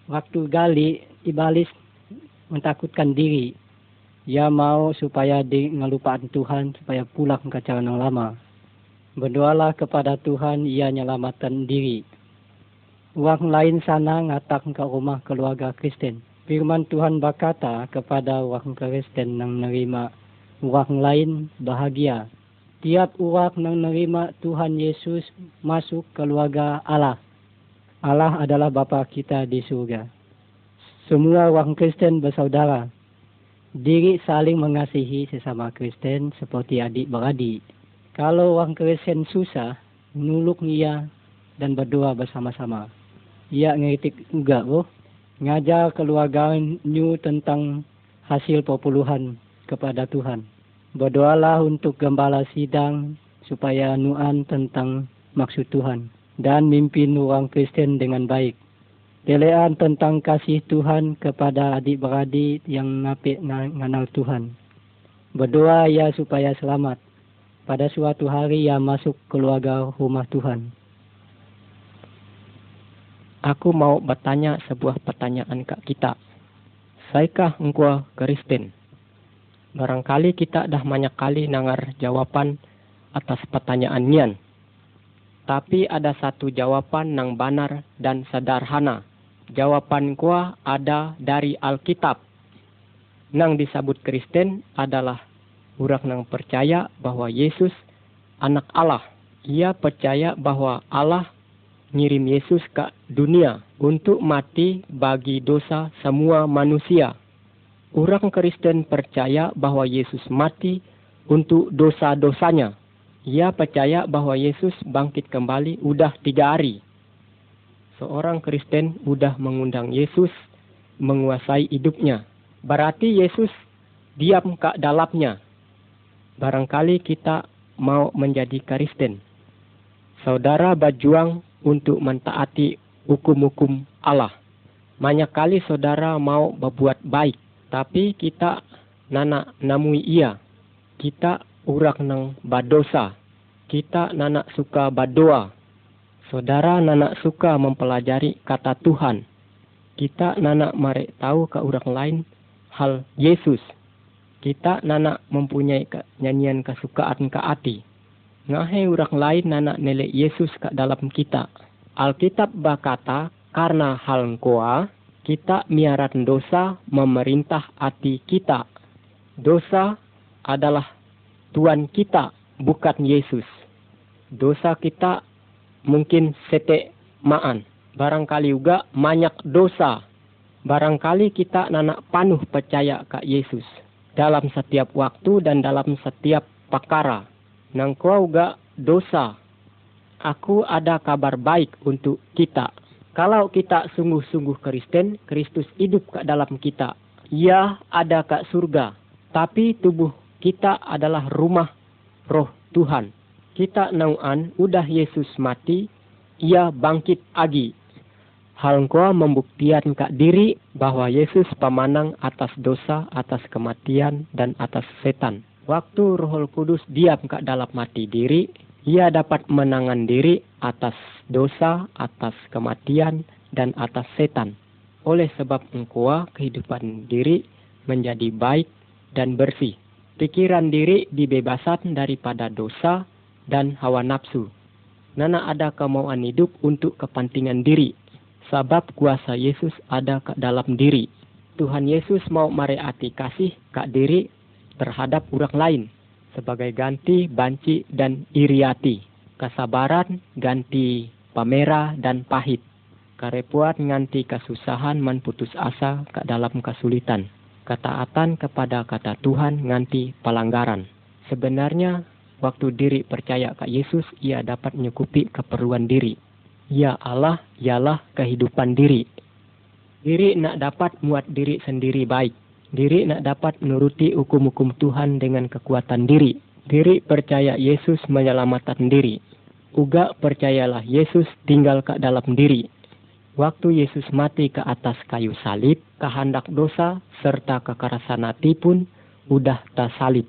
Waktu 0.09 0.51
gali 0.51 1.12
Iblis 1.23 1.71
mentakutkan 2.51 3.15
diri. 3.15 3.55
Ia 4.23 4.47
mau 4.47 4.95
supaya 4.95 5.43
di 5.43 5.67
ngelupakan 5.67 6.31
Tuhan 6.31 6.75
supaya 6.79 7.03
pulang 7.03 7.43
ke 7.51 7.59
cara 7.59 7.83
yang 7.83 7.99
lama. 7.99 8.39
Berdoalah 9.19 9.75
kepada 9.75 10.15
Tuhan 10.19 10.63
ia 10.63 10.87
nyelamatkan 10.87 11.67
diri. 11.67 12.07
Uang 13.13 13.51
lain 13.51 13.77
sana 13.83 14.25
ngatak 14.25 14.73
ke 14.73 14.83
rumah 14.83 15.19
keluarga 15.27 15.69
Kristen. 15.75 16.23
Firman 16.49 16.87
Tuhan 16.87 17.21
berkata 17.21 17.85
kepada 17.91 18.41
orang 18.41 18.73
Kristen 18.73 19.37
yang 19.37 19.59
menerima 19.59 20.09
uang 20.63 21.03
lain 21.03 21.51
bahagia. 21.59 22.31
Tiap 22.81 23.15
uang 23.19 23.59
yang 23.59 23.79
menerima 23.79 24.35
Tuhan 24.39 24.79
Yesus 24.79 25.23
masuk 25.61 26.07
keluarga 26.15 26.79
Allah. 26.87 27.19
Allah 28.03 28.39
adalah 28.39 28.67
Bapa 28.67 29.03
kita 29.07 29.47
di 29.47 29.63
surga. 29.63 30.22
Semua 31.11 31.51
orang 31.51 31.75
Kristen 31.75 32.23
bersaudara. 32.23 32.87
Diri 33.75 34.23
saling 34.23 34.55
mengasihi 34.55 35.27
sesama 35.27 35.67
Kristen 35.75 36.31
seperti 36.39 36.79
adik-beradik. 36.79 37.59
Kalau 38.15 38.55
orang 38.55 38.71
Kristen 38.71 39.27
susah, 39.27 39.75
nuluk 40.15 40.63
ia 40.63 41.03
dan 41.59 41.75
berdoa 41.75 42.15
bersama-sama. 42.15 42.87
Ia 43.51 43.75
ngeritik 43.75 44.15
juga, 44.31 44.63
oh, 44.63 44.87
ngajar 45.43 45.91
keluarga 45.91 46.55
new 46.87 47.19
tentang 47.19 47.83
hasil 48.31 48.63
perpuluhan 48.63 49.35
kepada 49.67 50.07
Tuhan. 50.07 50.47
Berdoalah 50.95 51.67
untuk 51.67 51.99
gembala 51.99 52.47
sidang 52.55 53.19
supaya 53.43 53.99
nuan 53.99 54.47
tentang 54.47 55.11
maksud 55.35 55.67
Tuhan 55.67 56.07
dan 56.39 56.71
mimpin 56.71 57.19
orang 57.19 57.51
Kristen 57.51 57.99
dengan 57.99 58.23
baik. 58.23 58.55
Pelean 59.23 59.79
tentang 59.79 60.19
kasih 60.19 60.59
Tuhan 60.67 61.15
kepada 61.15 61.79
adik-beradik 61.79 62.59
yang 62.67 63.07
napik 63.07 63.39
mengenal 63.39 64.03
Tuhan. 64.11 64.51
Berdoa 65.31 65.87
ya 65.87 66.11
supaya 66.11 66.51
selamat. 66.59 66.99
Pada 67.63 67.87
suatu 67.87 68.27
hari 68.27 68.67
ia 68.67 68.83
masuk 68.83 69.15
keluarga 69.31 69.87
rumah 69.95 70.27
Tuhan. 70.27 70.75
Aku 73.47 73.71
mau 73.71 74.03
bertanya 74.03 74.59
sebuah 74.67 74.99
pertanyaan 74.99 75.63
ke 75.63 75.79
kita. 75.87 76.19
Saikah 77.15 77.55
engkau 77.63 78.03
Kristen? 78.19 78.75
Barangkali 79.71 80.35
kita 80.35 80.67
dah 80.67 80.83
banyak 80.83 81.15
kali 81.15 81.47
nangar 81.47 81.95
jawaban 81.95 82.59
atas 83.15 83.39
pertanyaan 83.47 84.03
nian. 84.03 84.31
Tapi 85.47 85.87
ada 85.87 86.11
satu 86.19 86.51
jawaban 86.51 87.15
yang 87.15 87.39
benar 87.39 87.87
dan 87.95 88.27
sederhana 88.27 89.12
jawaban 89.53 90.17
gua 90.17 90.57
ada 90.65 91.13
dari 91.21 91.55
Alkitab. 91.61 92.19
Nang 93.33 93.57
disebut 93.57 94.01
Kristen 94.01 94.61
adalah 94.77 95.21
orang 95.81 96.05
yang 96.05 96.23
percaya 96.25 96.89
bahwa 97.01 97.29
Yesus 97.29 97.73
anak 98.41 98.65
Allah. 98.73 99.01
Ia 99.43 99.75
percaya 99.75 100.35
bahwa 100.39 100.81
Allah 100.87 101.27
ngirim 101.93 102.25
Yesus 102.25 102.63
ke 102.73 102.89
dunia 103.11 103.61
untuk 103.77 104.17
mati 104.23 104.81
bagi 104.89 105.37
dosa 105.43 105.93
semua 106.01 106.49
manusia. 106.49 107.13
Orang 107.93 108.33
Kristen 108.33 108.81
percaya 108.81 109.53
bahwa 109.53 109.85
Yesus 109.85 110.21
mati 110.25 110.81
untuk 111.29 111.69
dosa-dosanya. 111.69 112.73
Ia 113.23 113.53
percaya 113.55 114.03
bahwa 114.09 114.35
Yesus 114.35 114.73
bangkit 114.83 115.29
kembali 115.29 115.79
udah 115.79 116.11
tiga 116.25 116.57
hari. 116.57 116.83
Seorang 118.01 118.41
Kristen 118.41 118.97
udah 119.05 119.37
mengundang 119.37 119.93
Yesus 119.93 120.33
menguasai 120.97 121.69
hidupnya. 121.69 122.25
Berarti 122.65 123.21
Yesus 123.21 123.51
diam 124.17 124.57
ke 124.57 124.73
dalamnya. 124.81 125.37
Barangkali 126.41 127.01
kita 127.01 127.45
mau 127.77 128.09
menjadi 128.17 128.61
Kristen. 128.65 129.21
Saudara 130.25 130.73
berjuang 130.73 131.43
untuk 131.61 131.99
mentaati 131.99 132.79
hukum-hukum 133.05 133.83
Allah. 134.01 134.31
Banyak 134.97 135.29
kali 135.35 135.59
saudara 135.67 136.15
mau 136.15 136.55
berbuat 136.55 137.03
baik, 137.03 137.35
tapi 137.67 138.15
kita 138.15 138.63
nana 139.11 139.51
namui 139.59 139.99
ia. 139.99 140.39
Kita 140.95 141.43
urak 141.67 141.99
nang 141.99 142.37
badosa. 142.45 143.17
Kita 143.67 144.13
nana 144.15 144.47
suka 144.55 144.87
badoa. 144.93 145.51
Saudara 146.33 146.81
nana 146.81 147.13
suka 147.21 147.61
mempelajari 147.61 148.41
kata 148.41 148.73
Tuhan. 148.81 149.21
Kita 149.93 150.33
nana 150.41 150.73
mare 150.73 151.13
tahu 151.21 151.45
ke 151.45 151.61
orang 151.61 151.85
lain 151.93 152.15
hal 152.73 153.05
Yesus. 153.21 153.61
Kita 154.41 154.81
nana 154.81 155.21
mempunyai 155.29 155.85
nyanyian 156.17 156.65
kesukaan 156.65 157.29
ke 157.29 157.37
hati. 157.37 157.85
Ngahe 158.49 158.89
orang 158.89 159.13
lain 159.13 159.45
nana 159.45 159.77
nilai 159.77 160.09
Yesus 160.09 160.49
ke 160.57 160.73
dalam 160.73 161.05
kita. 161.13 161.53
Alkitab 161.93 162.49
berkata, 162.49 163.29
karena 163.53 163.93
hal 164.01 164.33
koa, 164.41 164.89
kita 165.21 165.69
miarat 165.69 166.17
dosa 166.25 166.81
memerintah 166.89 167.69
hati 167.77 168.17
kita. 168.25 168.65
Dosa 169.37 170.01
adalah 170.41 170.97
Tuhan 171.53 171.85
kita, 171.93 172.33
bukan 172.57 173.05
Yesus. 173.05 173.45
Dosa 174.33 174.73
kita 174.81 175.21
mungkin 175.87 176.35
sete 176.49 176.91
maan. 177.23 177.63
Barangkali 177.93 178.49
juga 178.51 178.87
banyak 178.91 179.45
dosa. 179.47 180.01
Barangkali 180.63 181.29
kita 181.29 181.69
nanak 181.69 182.01
panuh 182.09 182.41
percaya 182.49 183.05
ke 183.05 183.21
Yesus. 183.21 183.65
Dalam 184.17 184.49
setiap 184.53 184.93
waktu 184.95 185.43
dan 185.43 185.61
dalam 185.61 185.97
setiap 186.01 186.45
pakara. 186.71 187.27
Nang 187.73 187.97
kau 187.97 188.25
juga 188.29 188.57
dosa 188.77 189.37
aku 190.23 190.63
ada 190.63 190.97
kabar 191.03 191.35
baik 191.35 191.75
untuk 191.83 192.17
kita. 192.33 192.71
Kalau 193.13 193.51
kita 193.51 193.93
sungguh-sungguh 193.93 194.57
Kristen, 194.63 195.21
Kristus 195.29 195.67
hidup 195.77 196.09
ke 196.09 196.25
dalam 196.25 196.57
kita. 196.57 196.97
Ia 197.29 197.77
ada 197.93 198.25
ke 198.25 198.41
surga. 198.49 198.97
Tapi 199.29 199.77
tubuh 199.77 200.09
kita 200.41 200.81
adalah 200.81 201.29
rumah 201.29 201.69
roh 202.25 202.49
Tuhan. 202.73 203.13
Kita 203.53 203.93
nauan 203.93 204.49
udah 204.57 204.81
Yesus 204.81 205.29
mati, 205.37 205.85
ia 206.41 206.73
bangkit 206.73 207.21
lagi. 207.37 207.77
Hal 208.57 208.89
kau 208.89 209.13
membuktikan 209.13 209.93
kak 209.93 210.17
diri 210.17 210.57
bahwa 210.73 211.05
Yesus 211.05 211.45
pemanang 211.61 212.17
atas 212.25 212.49
dosa, 212.57 213.05
atas 213.13 213.45
kematian, 213.53 214.25
dan 214.33 214.57
atas 214.57 214.81
setan. 215.05 215.45
Waktu 215.69 216.17
roh 216.17 216.49
kudus 216.49 216.81
diam 216.89 217.21
kak 217.29 217.45
dalam 217.45 217.69
mati 217.77 218.09
diri, 218.09 218.49
ia 218.89 219.13
dapat 219.13 219.45
menangan 219.53 220.09
diri 220.09 220.41
atas 220.65 220.97
dosa, 221.29 221.85
atas 221.93 222.33
kematian, 222.49 223.21
dan 223.53 223.69
atas 223.77 224.09
setan. 224.17 224.57
Oleh 225.05 225.29
sebab 225.37 225.61
engkau 225.77 226.25
kehidupan 226.33 227.05
diri 227.05 227.45
menjadi 227.85 228.33
baik 228.33 228.65
dan 229.13 229.37
bersih. 229.37 229.77
Pikiran 230.17 230.73
diri 230.73 231.05
dibebasan 231.13 231.93
daripada 231.93 232.49
dosa 232.49 233.05
dan 233.47 233.75
hawa 233.79 234.03
nafsu. 234.03 234.47
Nana 235.13 235.45
ada 235.45 235.69
kemauan 235.69 236.25
hidup 236.25 236.49
untuk 236.65 236.97
kepentingan 236.97 237.61
diri. 237.61 237.93
Sebab 238.49 238.93
kuasa 238.97 239.37
Yesus 239.37 239.73
ada 239.89 240.21
ke 240.21 240.33
dalam 240.37 240.77
diri. 240.77 241.09
Tuhan 241.57 241.85
Yesus 241.85 242.21
mau 242.33 242.49
mereati 242.49 243.13
kasih 243.13 243.53
ke 243.69 243.83
diri 243.93 244.25
terhadap 244.77 245.29
orang 245.29 245.53
lain 245.53 245.81
sebagai 246.33 246.73
ganti 246.73 247.29
banci 247.29 247.85
dan 247.93 248.25
iriati. 248.33 249.05
Kesabaran 249.37 250.21
ganti 250.37 251.09
pamera 251.33 251.93
dan 251.97 252.25
pahit. 252.25 252.61
Karepuat 253.17 253.79
nganti 253.79 254.25
kesusahan 254.25 254.99
putus 255.21 255.49
asa 255.55 256.03
ke 256.09 256.21
dalam 256.25 256.59
kesulitan. 256.59 257.29
Ketaatan 257.63 258.35
kepada 258.35 258.83
kata 258.83 259.15
Tuhan 259.23 259.63
nganti 259.63 260.11
pelanggaran. 260.19 260.83
Sebenarnya 261.31 262.03
waktu 262.43 262.75
diri 262.75 262.99
percaya 263.07 263.55
ke 263.55 263.63
Yesus 263.71 264.03
ia 264.19 264.43
dapat 264.43 264.75
menyukupi 264.75 265.31
keperluan 265.31 265.87
diri. 265.87 266.19
Ya 266.67 266.99
Allah, 266.99 267.39
ialah 267.63 268.03
kehidupan 268.19 268.75
diri. 268.75 269.07
Diri 270.03 270.35
nak 270.35 270.59
dapat 270.59 270.99
muat 270.99 271.23
diri 271.31 271.63
sendiri 271.63 272.03
baik 272.03 272.35
Diri 272.73 273.05
nak 273.05 273.21
dapat 273.21 273.61
menuruti 273.61 274.17
hukum-hukum 274.17 274.73
Tuhan 274.81 275.21
dengan 275.21 275.45
kekuatan 275.45 276.09
diri. 276.09 276.41
Diri 276.65 277.05
percaya 277.05 277.53
Yesus 277.53 278.01
menyelamatkan 278.09 278.89
diri. 278.89 279.21
Uga 279.77 280.17
percayalah 280.17 280.81
Yesus 280.81 281.29
tinggal 281.45 281.85
ke 281.85 282.01
dalam 282.01 282.25
diri. 282.33 282.65
Waktu 283.37 283.85
Yesus 283.85 284.09
mati 284.09 284.49
ke 284.49 284.65
atas 284.65 284.97
kayu 285.05 285.37
salib, 285.45 285.77
kehendak 286.01 286.49
dosa 286.49 286.97
serta 287.21 287.61
kekerasan 287.61 288.25
hati 288.25 288.57
pun 288.57 288.89
udah 289.29 289.61
tak 289.77 289.93
salib. 290.01 290.25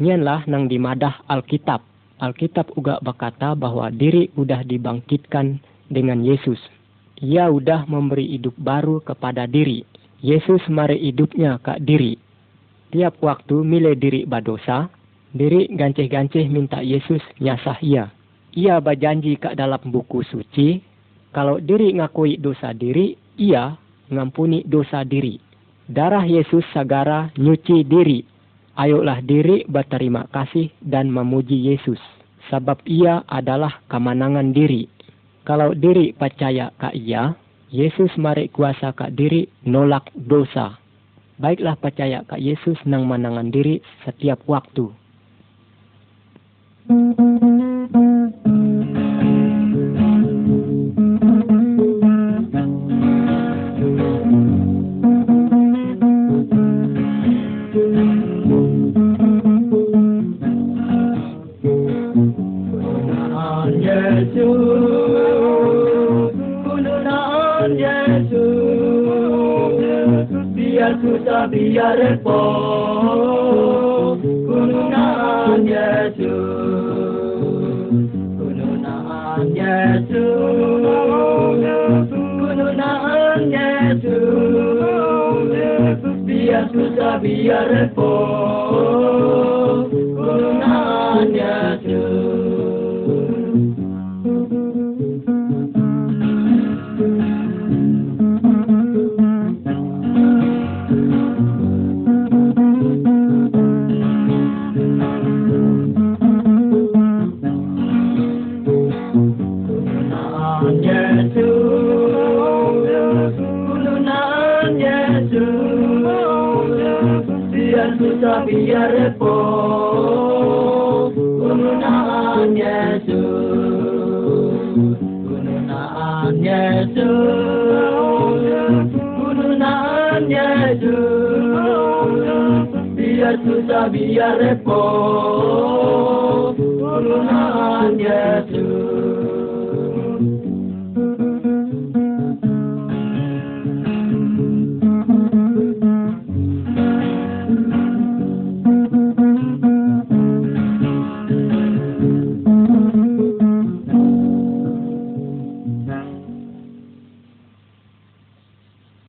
Nyanlah 0.00 0.48
nang 0.48 0.70
dimadah 0.70 1.26
Alkitab. 1.28 1.84
Alkitab 2.22 2.72
uga 2.78 3.02
berkata 3.02 3.52
bahwa 3.52 3.90
diri 3.90 4.30
udah 4.38 4.62
dibangkitkan 4.62 5.58
dengan 5.90 6.22
Yesus. 6.22 6.60
Ia 7.18 7.50
udah 7.50 7.84
memberi 7.90 8.38
hidup 8.38 8.56
baru 8.56 9.02
kepada 9.02 9.44
diri 9.44 9.84
Yesus 10.22 10.62
mari 10.70 11.02
hidupnya 11.02 11.58
kak 11.58 11.82
diri. 11.82 12.14
Tiap 12.94 13.18
waktu 13.26 13.66
milih 13.66 13.98
diri 13.98 14.22
badosa, 14.22 14.86
diri 15.34 15.66
ganceh-ganceh 15.66 16.46
minta 16.46 16.78
Yesus 16.78 17.18
nyasah 17.42 17.82
ia. 17.82 18.06
Ia 18.54 18.78
berjanji 18.78 19.34
kak 19.34 19.58
dalam 19.58 19.82
buku 19.90 20.22
suci, 20.22 20.78
kalau 21.34 21.58
diri 21.58 21.90
ngakui 21.98 22.38
dosa 22.38 22.70
diri, 22.70 23.18
ia 23.34 23.74
ngampuni 24.14 24.62
dosa 24.62 25.02
diri. 25.02 25.42
Darah 25.90 26.22
Yesus 26.22 26.62
sagara 26.70 27.34
nyuci 27.34 27.82
diri. 27.82 28.22
Ayolah 28.72 29.20
diri 29.20 29.68
berterima 29.68 30.24
kasih 30.32 30.72
dan 30.80 31.12
memuji 31.12 31.60
Yesus. 31.60 32.00
Sebab 32.48 32.80
ia 32.88 33.20
adalah 33.28 33.84
kemenangan 33.92 34.56
diri. 34.56 34.88
Kalau 35.44 35.76
diri 35.76 36.16
percaya 36.16 36.72
ke 36.80 36.94
ia, 36.96 37.36
Yesus 37.68 38.12
mari 38.16 38.48
kuasa 38.48 38.96
kak 38.96 39.12
diri 39.12 39.48
nolak 39.68 40.08
dosa. 40.16 40.76
Baiklah 41.36 41.76
percaya 41.76 42.24
kak 42.24 42.40
Yesus 42.40 42.80
nang 42.88 43.04
manangan 43.04 43.52
diri 43.52 43.80
setiap 44.04 44.40
waktu. 44.48 44.92
biar 46.92 48.11
biarpo 71.50 72.40
kununaan 74.46 75.66
Yesus. 75.66 76.22
Kununaan 78.38 79.46
Yesus. 79.56 80.12
Kununaan 82.12 83.40
Yesus. 83.50 84.12
Biar 86.22 86.64
susah 86.70 87.18
biar 87.18 87.66
repo 87.70 88.12
kununaan 90.14 91.28
Yesus. 91.34 91.81